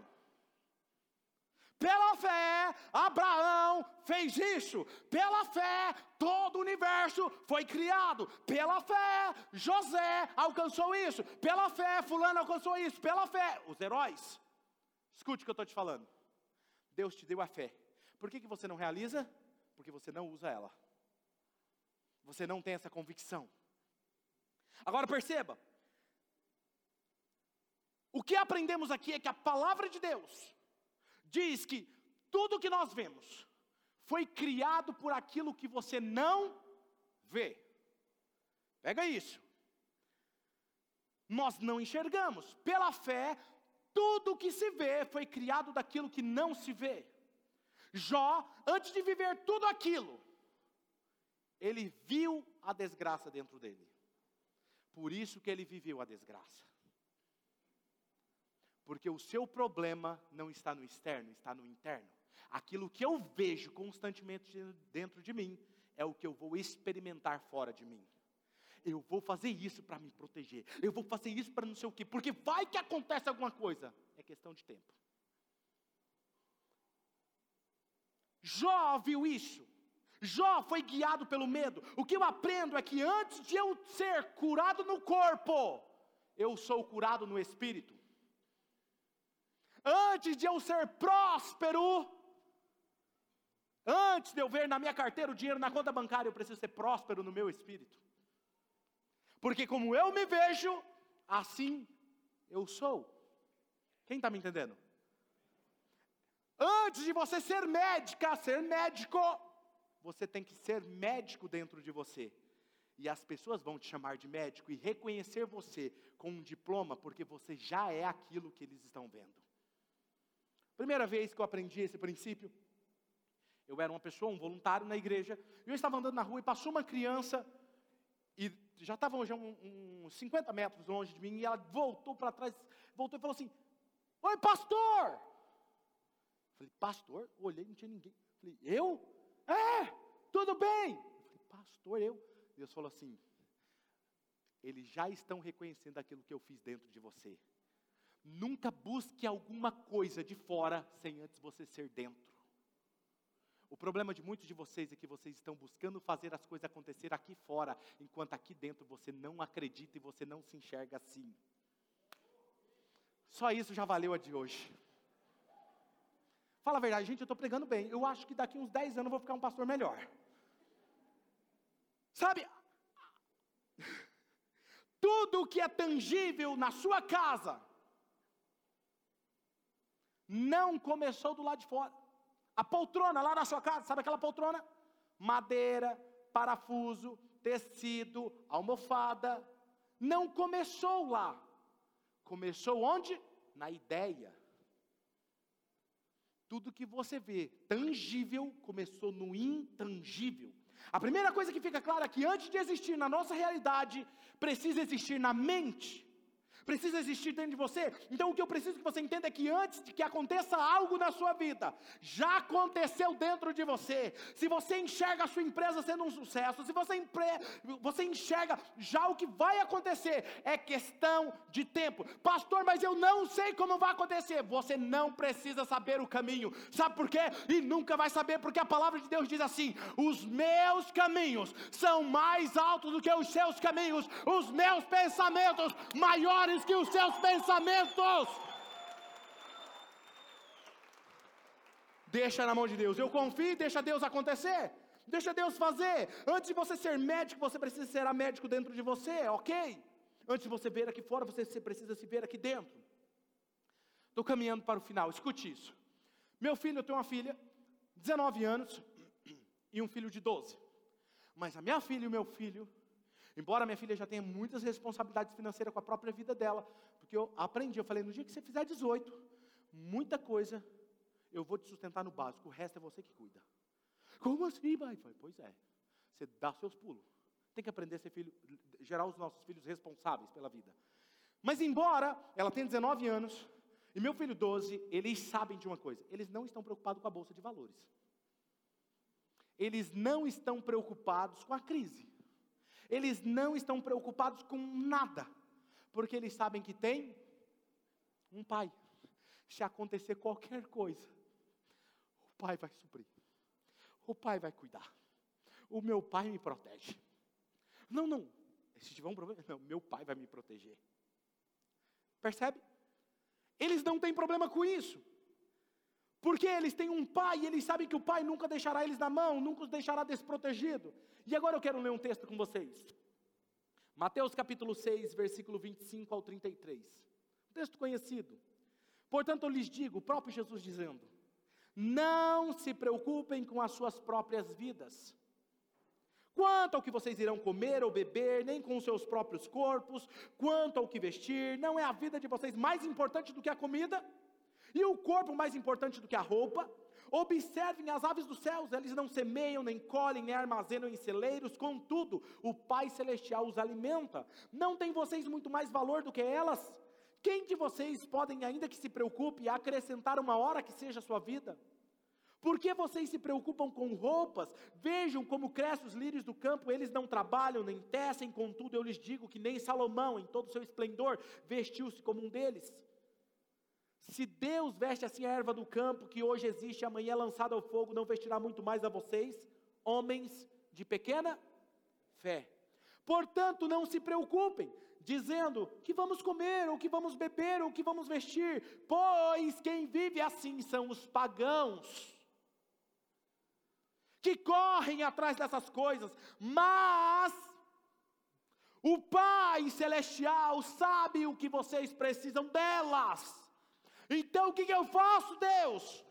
[1.79, 4.85] Pela fé, Abraão fez isso.
[5.11, 8.27] Pela fé, todo o universo foi criado.
[8.47, 11.22] Pela fé, José alcançou isso.
[11.37, 12.99] Pela fé, Fulano alcançou isso.
[13.01, 14.41] Pela fé, os heróis.
[15.14, 16.09] Escute o que eu estou te falando.
[16.95, 17.74] Deus te deu a fé.
[18.18, 19.29] Por que, que você não realiza?
[19.74, 20.72] Porque você não usa ela.
[22.24, 23.49] Você não tem essa convicção.
[24.85, 25.59] Agora perceba.
[28.11, 30.56] O que aprendemos aqui é que a palavra de Deus
[31.31, 31.89] diz que
[32.31, 33.47] tudo que nós vemos
[34.05, 36.61] foi criado por aquilo que você não
[37.24, 37.59] vê.
[38.81, 39.41] Pega isso.
[41.29, 42.55] Nós não enxergamos.
[42.62, 43.37] Pela fé,
[43.93, 47.05] tudo que se vê foi criado daquilo que não se vê.
[47.93, 50.20] Jó, antes de viver tudo aquilo,
[51.59, 53.89] ele viu a desgraça dentro dele.
[54.93, 56.64] Por isso que ele viveu a desgraça.
[58.87, 62.09] Porque o seu problema não está no externo, está no interno.
[62.49, 64.57] Aquilo que eu vejo constantemente
[64.93, 65.59] dentro de mim
[65.97, 68.07] é o que eu vou experimentar fora de mim.
[68.84, 70.64] Eu vou fazer isso para me proteger.
[70.80, 72.05] Eu vou fazer isso para não sei o quê.
[72.05, 73.93] Porque vai que acontece alguma coisa.
[74.16, 74.95] É questão de tempo.
[78.41, 79.66] Jó viu isso.
[80.20, 81.82] Jó foi guiado pelo medo.
[81.97, 85.82] O que eu aprendo é que antes de eu ser curado no corpo,
[86.37, 87.95] eu sou curado no espírito.
[89.87, 92.11] Antes de eu ser próspero,
[93.87, 96.68] antes de eu ver na minha carteira o dinheiro na conta bancária, eu preciso ser
[96.68, 97.97] próspero no meu espírito.
[99.41, 100.82] Porque como eu me vejo,
[101.28, 101.87] assim
[102.51, 103.09] eu sou.
[104.07, 104.76] Quem está me entendendo?
[106.59, 109.20] Antes de você ser médica, ser médico,
[110.03, 112.32] você tem que ser médico dentro de você.
[112.99, 117.22] E as pessoas vão te chamar de médico e reconhecer você com um diploma, porque
[117.22, 119.45] você já é aquilo que eles estão vendo.
[120.77, 122.51] Primeira vez que eu aprendi esse princípio,
[123.68, 126.43] Eu era uma pessoa, um voluntário na igreja, e eu estava andando na rua e
[126.43, 127.45] passou uma criança,
[128.39, 132.31] e já estavam já uns um, 50 metros longe de mim, e ela voltou para
[132.31, 132.55] trás,
[132.95, 133.51] voltou e falou assim:
[134.22, 135.18] Oi, pastor!
[136.57, 137.29] Falei, pastor?
[137.39, 138.14] Olhei, não tinha ninguém.
[138.41, 139.01] Falei, eu?
[139.47, 139.93] É,
[140.31, 140.95] tudo bem.
[140.95, 142.22] Falei, pastor, eu.
[142.57, 143.18] Deus falou assim:
[144.62, 147.39] eles já estão reconhecendo aquilo que eu fiz dentro de você.
[148.27, 152.27] Nunca busque alguma coisa de fora sem antes você ser dentro.
[153.70, 157.14] O problema de muitos de vocês é que vocês estão buscando fazer as coisas acontecer
[157.14, 161.33] aqui fora, enquanto aqui dentro você não acredita e você não se enxerga assim.
[163.31, 164.74] Só isso já valeu a de hoje.
[166.62, 167.89] Fala a verdade, gente, eu estou pregando bem.
[167.89, 169.97] Eu acho que daqui uns 10 anos eu vou ficar um pastor melhor.
[172.12, 172.45] Sabe,
[175.01, 177.61] tudo que é tangível na sua casa
[180.29, 181.93] não começou do lado de fora.
[182.57, 184.64] A poltrona lá na sua casa, sabe aquela poltrona?
[185.18, 185.97] Madeira,
[186.33, 189.43] parafuso, tecido, almofada.
[190.01, 191.41] Não começou lá.
[192.24, 193.20] Começou onde?
[193.55, 194.35] Na ideia.
[196.49, 200.53] Tudo que você vê tangível começou no intangível.
[200.93, 204.07] A primeira coisa que fica clara é que antes de existir na nossa realidade,
[204.39, 206.06] precisa existir na mente
[206.67, 207.93] precisa existir dentro de você.
[208.11, 210.99] Então o que eu preciso que você entenda é que antes de que aconteça algo
[210.99, 214.12] na sua vida, já aconteceu dentro de você.
[214.35, 217.25] Se você enxerga a sua empresa sendo um sucesso, se você, empre...
[217.81, 222.05] você enxerga já o que vai acontecer, é questão de tempo.
[222.23, 224.43] Pastor, mas eu não sei como vai acontecer.
[224.43, 226.53] Você não precisa saber o caminho.
[226.73, 227.21] Sabe por quê?
[227.49, 232.03] E nunca vai saber, porque a palavra de Deus diz assim: os meus caminhos são
[232.03, 238.29] mais altos do que os seus caminhos, os meus pensamentos maiores que os seus pensamentos.
[242.07, 242.99] Deixa na mão de Deus.
[242.99, 244.73] Eu confio e deixa Deus acontecer.
[245.07, 246.09] Deixa Deus fazer.
[246.27, 249.83] Antes de você ser médico, você precisa ser médico dentro de você, ok?
[250.29, 252.81] Antes de você ver aqui fora, você precisa se ver aqui dentro.
[254.09, 255.77] Estou caminhando para o final, escute isso.
[256.41, 257.39] Meu filho, eu tenho uma filha,
[257.97, 258.83] 19 anos,
[259.73, 260.59] e um filho de 12.
[261.35, 262.69] Mas a minha filha e o meu filho
[263.37, 266.62] Embora minha filha já tenha muitas responsabilidades financeiras com a própria vida dela,
[267.01, 269.12] porque eu aprendi, eu falei, no dia que você fizer 18,
[269.72, 270.64] muita coisa
[271.30, 273.43] eu vou te sustentar no básico, o resto é você que cuida.
[274.20, 274.99] Como assim, pai?
[275.20, 275.55] Pois é,
[276.12, 277.05] você dá seus pulos.
[277.55, 278.32] Tem que aprender a ser filho,
[278.80, 280.72] gerar os nossos filhos responsáveis pela vida.
[281.43, 283.49] Mas embora ela tenha 19 anos,
[283.95, 287.11] e meu filho 12, eles sabem de uma coisa, eles não estão preocupados com a
[287.11, 287.76] bolsa de valores.
[289.59, 292.07] Eles não estão preocupados com a crise.
[292.89, 295.26] Eles não estão preocupados com nada,
[295.93, 297.16] porque eles sabem que tem
[298.32, 298.72] um pai.
[299.49, 301.07] Se acontecer qualquer coisa,
[302.24, 303.07] o pai vai suprir,
[304.07, 304.93] o pai vai cuidar,
[305.70, 306.99] o meu pai me protege.
[307.89, 308.28] Não, não,
[308.78, 310.76] se tiver um problema, não, meu pai vai me proteger.
[312.20, 312.61] Percebe?
[313.59, 315.01] Eles não têm problema com isso.
[316.20, 319.09] Porque eles têm um pai e eles sabem que o pai nunca deixará eles na
[319.09, 320.93] mão, nunca os deixará desprotegido.
[321.27, 322.95] E agora eu quero ler um texto com vocês.
[323.97, 326.81] Mateus capítulo 6, versículo 25 ao 33.
[327.51, 328.39] Um texto conhecido.
[329.11, 331.01] Portanto, eu lhes digo, o próprio Jesus dizendo:
[331.74, 335.14] Não se preocupem com as suas próprias vidas.
[336.35, 340.07] Quanto ao que vocês irão comer ou beber, nem com os seus próprios corpos,
[340.37, 343.57] quanto ao que vestir, não é a vida de vocês mais importante do que a
[343.57, 344.05] comida?
[344.74, 346.70] E o corpo mais importante do que a roupa?
[347.11, 352.23] Observem as aves dos céus, eles não semeiam, nem colhem, nem armazenam em celeiros, contudo,
[352.43, 354.27] o Pai Celestial os alimenta.
[354.53, 356.73] Não tem vocês muito mais valor do que elas?
[357.23, 361.19] Quem de vocês podem, ainda que se preocupe, acrescentar uma hora que seja a sua
[361.19, 361.59] vida?
[362.41, 364.49] Por que vocês se preocupam com roupas?
[364.77, 368.99] Vejam como crescem os lírios do campo, eles não trabalham nem tecem, contudo eu lhes
[368.99, 372.73] digo que nem Salomão, em todo o seu esplendor, vestiu-se como um deles.
[374.09, 377.61] Se Deus veste assim a erva do campo, que hoje existe, amanhã é lançada ao
[377.61, 379.41] fogo, não vestirá muito mais a vocês,
[379.85, 381.39] homens de pequena
[382.19, 382.49] fé.
[383.05, 388.07] Portanto, não se preocupem, dizendo que vamos comer, ou que vamos beber, ou que vamos
[388.09, 392.17] vestir, pois quem vive assim são os pagãos,
[394.23, 397.33] que correm atrás dessas coisas, mas
[398.83, 403.45] o Pai Celestial sabe o que vocês precisam delas.
[404.09, 406.05] Então o que, que eu faço, Deus?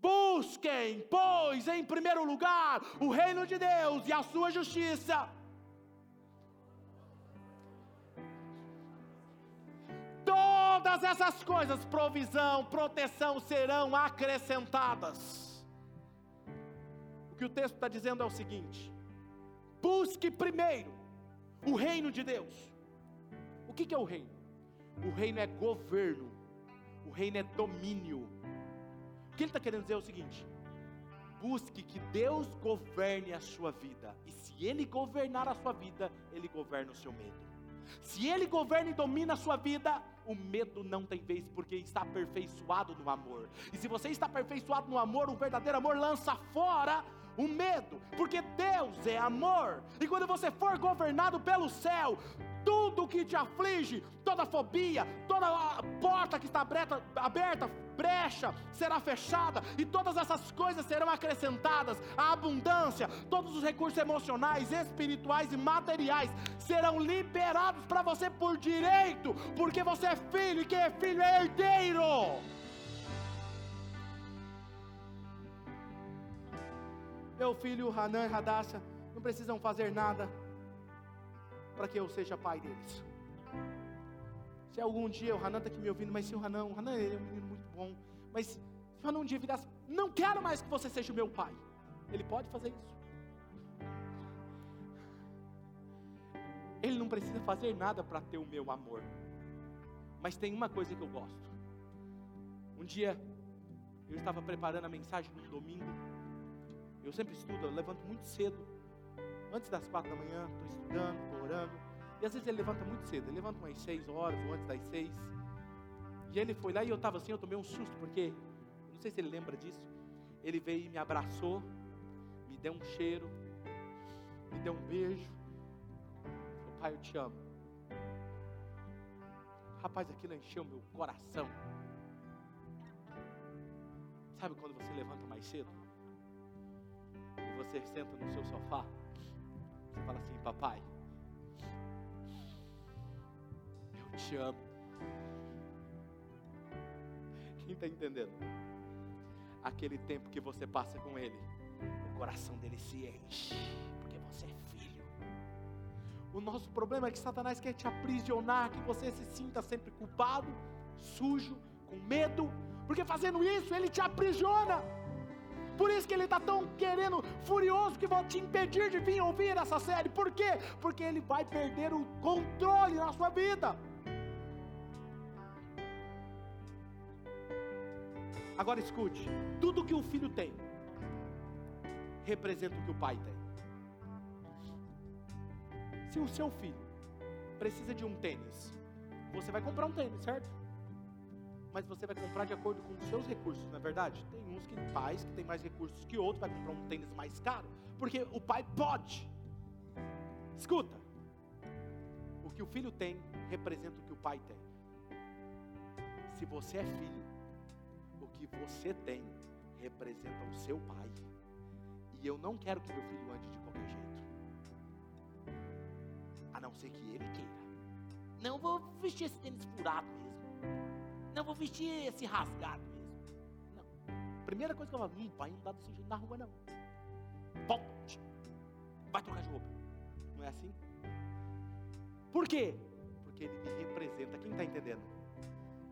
[0.00, 5.28] Busquem, pois, em primeiro lugar, o reino de Deus e a sua justiça.
[10.24, 15.64] Todas essas coisas, provisão, proteção, serão acrescentadas.
[17.32, 18.92] O que o texto está dizendo é o seguinte:
[19.80, 20.92] busque primeiro
[21.64, 22.54] o reino de Deus.
[23.68, 24.30] O que, que é o reino?
[25.04, 26.30] O reino é governo,
[27.06, 28.28] o reino é domínio.
[29.32, 30.46] O que ele está querendo dizer é o seguinte:
[31.40, 36.48] busque que Deus governe a sua vida, e se Ele governar a sua vida, Ele
[36.48, 37.46] governa o seu medo.
[38.02, 42.02] Se Ele governa e domina a sua vida, o medo não tem vez, porque está
[42.02, 43.48] aperfeiçoado no amor.
[43.72, 47.04] E se você está aperfeiçoado no amor, o verdadeiro amor lança fora
[47.36, 49.82] o medo, porque Deus é amor.
[50.00, 52.18] E quando você for governado pelo céu,
[52.66, 55.48] tudo que te aflige, toda fobia, toda
[56.00, 61.96] porta que está aberta, aberta, brecha, será fechada, e todas essas coisas serão acrescentadas.
[62.16, 69.32] A abundância, todos os recursos emocionais, espirituais e materiais serão liberados para você por direito,
[69.56, 72.02] porque você é filho, e quem é filho é herdeiro.
[77.38, 78.82] Meu filho Hanan e Radassa
[79.14, 80.28] não precisam fazer nada
[81.76, 83.04] para que eu seja pai deles.
[84.70, 86.96] Se algum dia o Hanan está aqui me ouvindo, mas se o Hanan, o Hanan
[86.96, 87.94] é um menino muito bom,
[88.32, 88.58] mas se
[89.02, 91.54] o Hanan um dia virasse, não quero mais que você seja o meu pai,
[92.12, 92.96] ele pode fazer isso.
[96.82, 99.02] Ele não precisa fazer nada para ter o meu amor.
[100.22, 101.50] Mas tem uma coisa que eu gosto.
[102.78, 103.18] Um dia
[104.08, 105.84] eu estava preparando a mensagem no domingo.
[107.02, 108.75] Eu sempre estudo, eu levanto muito cedo
[109.56, 111.72] antes das quatro da manhã, estou estudando, estou orando.
[112.20, 114.82] E às vezes ele levanta muito cedo, ele levanta umas seis horas ou antes das
[114.84, 115.10] seis.
[116.32, 118.32] E ele foi lá e eu estava assim, eu tomei um susto, porque,
[118.92, 119.82] não sei se ele lembra disso.
[120.44, 121.62] Ele veio e me abraçou,
[122.48, 123.28] me deu um cheiro,
[124.52, 125.30] me deu um beijo.
[126.22, 127.34] Falou, pai, eu te amo.
[129.82, 131.48] Rapaz, aquilo encheu meu coração.
[134.38, 135.70] Sabe quando você levanta mais cedo?
[137.38, 138.84] E você senta no seu sofá?
[139.96, 140.82] Você fala assim, papai,
[143.94, 144.58] eu te amo.
[147.64, 148.32] Quem está entendendo?
[149.64, 151.34] Aquele tempo que você passa com ele,
[152.12, 153.54] o coração dele se enche,
[154.02, 155.02] porque você é filho.
[156.34, 160.48] O nosso problema é que Satanás quer te aprisionar, que você se sinta sempre culpado,
[160.98, 162.52] sujo, com medo,
[162.86, 164.82] porque fazendo isso ele te aprisiona.
[165.76, 169.56] Por isso que ele está tão querendo, furioso, que vai te impedir de vir ouvir
[169.56, 170.08] essa série.
[170.08, 170.58] Por quê?
[170.80, 173.76] Porque ele vai perder o controle na sua vida.
[178.56, 179.28] Agora escute:
[179.60, 180.52] tudo que o filho tem
[182.24, 183.36] representa o que o pai tem.
[186.10, 186.86] Se o seu filho
[187.58, 188.72] precisa de um tênis,
[189.34, 190.56] você vai comprar um tênis, certo?
[191.76, 194.24] mas você vai comprar de acordo com os seus recursos, não é verdade?
[194.30, 197.38] Tem uns que pais que têm mais recursos que outros, vai comprar um tênis mais
[197.40, 199.28] caro, porque o pai pode.
[200.56, 200.98] Escuta,
[202.44, 204.56] o que o filho tem representa o que o pai tem.
[206.38, 207.24] Se você é filho,
[208.20, 209.22] o que você tem
[209.78, 211.10] representa o seu pai.
[212.20, 214.22] E eu não quero que meu filho ande de qualquer jeito.
[216.54, 217.56] A não ser que ele queira.
[218.42, 220.26] Não vou vestir esse tênis furado mesmo.
[221.34, 222.95] Não, vou vestir esse rasgado.
[224.46, 226.48] Primeira coisa que eu falo, pai não dá desse jeito na rua, não.
[227.66, 228.20] Volte.
[229.10, 229.66] Vai trocar de roupa.
[230.36, 230.72] Não é assim?
[232.32, 232.74] Por quê?
[233.24, 234.38] Porque ele me representa.
[234.38, 235.00] Quem está entendendo?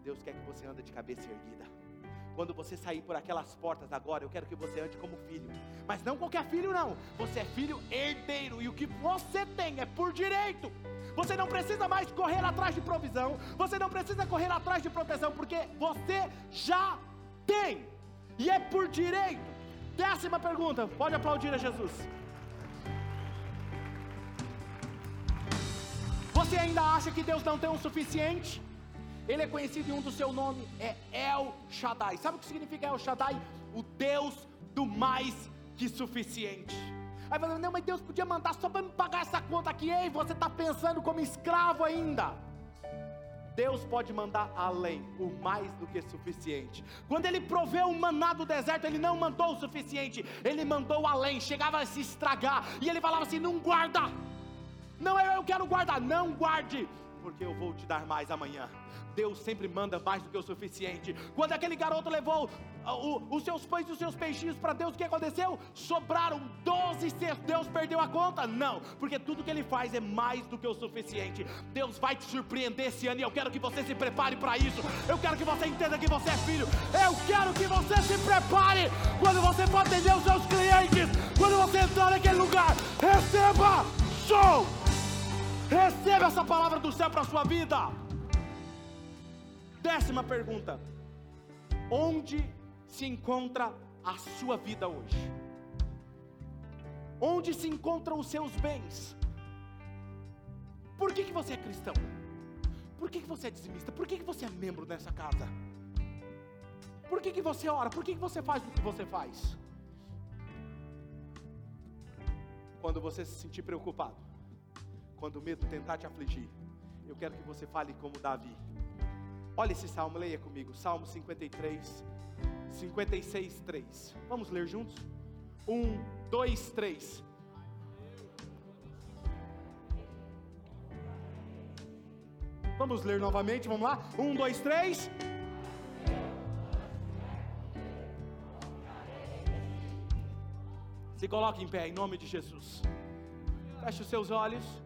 [0.05, 1.65] Deus quer que você ande de cabeça erguida.
[2.37, 5.49] Quando você sair por aquelas portas agora, eu quero que você ande como filho.
[5.87, 6.97] Mas não qualquer filho, não.
[7.19, 8.63] Você é filho herdeiro.
[8.63, 10.71] E o que você tem é por direito.
[11.17, 13.37] Você não precisa mais correr atrás de provisão.
[13.57, 16.99] Você não precisa correr atrás de proteção, porque você já
[17.47, 17.94] tem.
[18.39, 19.43] E é por direito.
[19.97, 20.87] Décima pergunta.
[20.87, 21.93] Pode aplaudir a Jesus.
[26.33, 28.61] Você ainda acha que Deus não tem o suficiente?
[29.27, 32.17] Ele é conhecido em um do seu nome, é El Shaddai.
[32.19, 33.41] Sabe o que significa El Shaddai?
[33.75, 35.35] O Deus do mais
[35.77, 36.77] que suficiente.
[37.31, 39.91] Aí falando, não, mas Deus podia mandar só para me pagar essa conta aqui.
[39.91, 42.35] Ei, você está pensando como escravo ainda.
[43.55, 46.85] Deus pode mandar além, o mais do que suficiente.
[47.09, 51.41] Quando Ele proveu o maná do deserto, Ele não mandou o suficiente, Ele mandou além,
[51.41, 54.03] chegava a se estragar, e Ele falava assim: não guarda,
[54.99, 56.89] não, eu quero guardar, não guarde,
[57.25, 58.69] porque eu vou te dar mais amanhã.
[59.17, 61.17] Deus sempre manda mais do que o suficiente.
[61.35, 64.99] Quando aquele garoto levou uh, os seus pães e os seus peixinhos para Deus, o
[64.99, 65.59] que aconteceu?
[65.73, 67.47] Sobraram 12 cestos.
[67.47, 68.47] Deus perdeu a conta?
[68.47, 71.47] Não, porque tudo que Ele faz é mais do que o suficiente.
[71.73, 74.83] Deus vai te surpreender esse ano e eu quero que você se prepare para isso.
[75.09, 76.69] Eu quero que você entenda que você é filho.
[76.93, 81.09] Eu quero que você se prepare quando você for atender os seus clientes.
[81.39, 83.87] Quando você entrar naquele lugar, receba
[84.27, 84.84] show.
[85.75, 87.79] Receba essa palavra do céu para a sua vida.
[89.83, 90.79] Décima pergunta:
[91.91, 92.39] Onde
[92.87, 93.67] se encontra
[94.13, 95.23] a sua vida hoje?
[97.21, 99.17] Onde se encontram os seus bens?
[100.97, 101.95] Por que, que você é cristão?
[102.97, 103.91] Por que, que você é dizimista?
[103.91, 105.49] Por que, que você é membro dessa casa?
[107.09, 107.91] Por que, que você ora?
[107.91, 109.59] Por que, que você faz o que você faz?
[112.81, 114.24] Quando você se sentir preocupado,
[115.25, 116.47] quando o medo tentar te afligir,
[117.07, 118.55] eu quero que você fale como Davi.
[119.57, 120.75] Olha esse salmo, leia comigo.
[120.75, 122.05] Salmo 53,
[122.71, 124.17] 56, 3.
[124.29, 124.95] Vamos ler juntos?
[125.67, 127.25] 1, 2, 3.
[132.77, 134.07] Vamos ler novamente, vamos lá?
[134.19, 135.11] 1, 2, 3.
[141.17, 142.83] Se coloque em pé, em nome de Jesus.
[143.81, 144.85] Feche os seus olhos.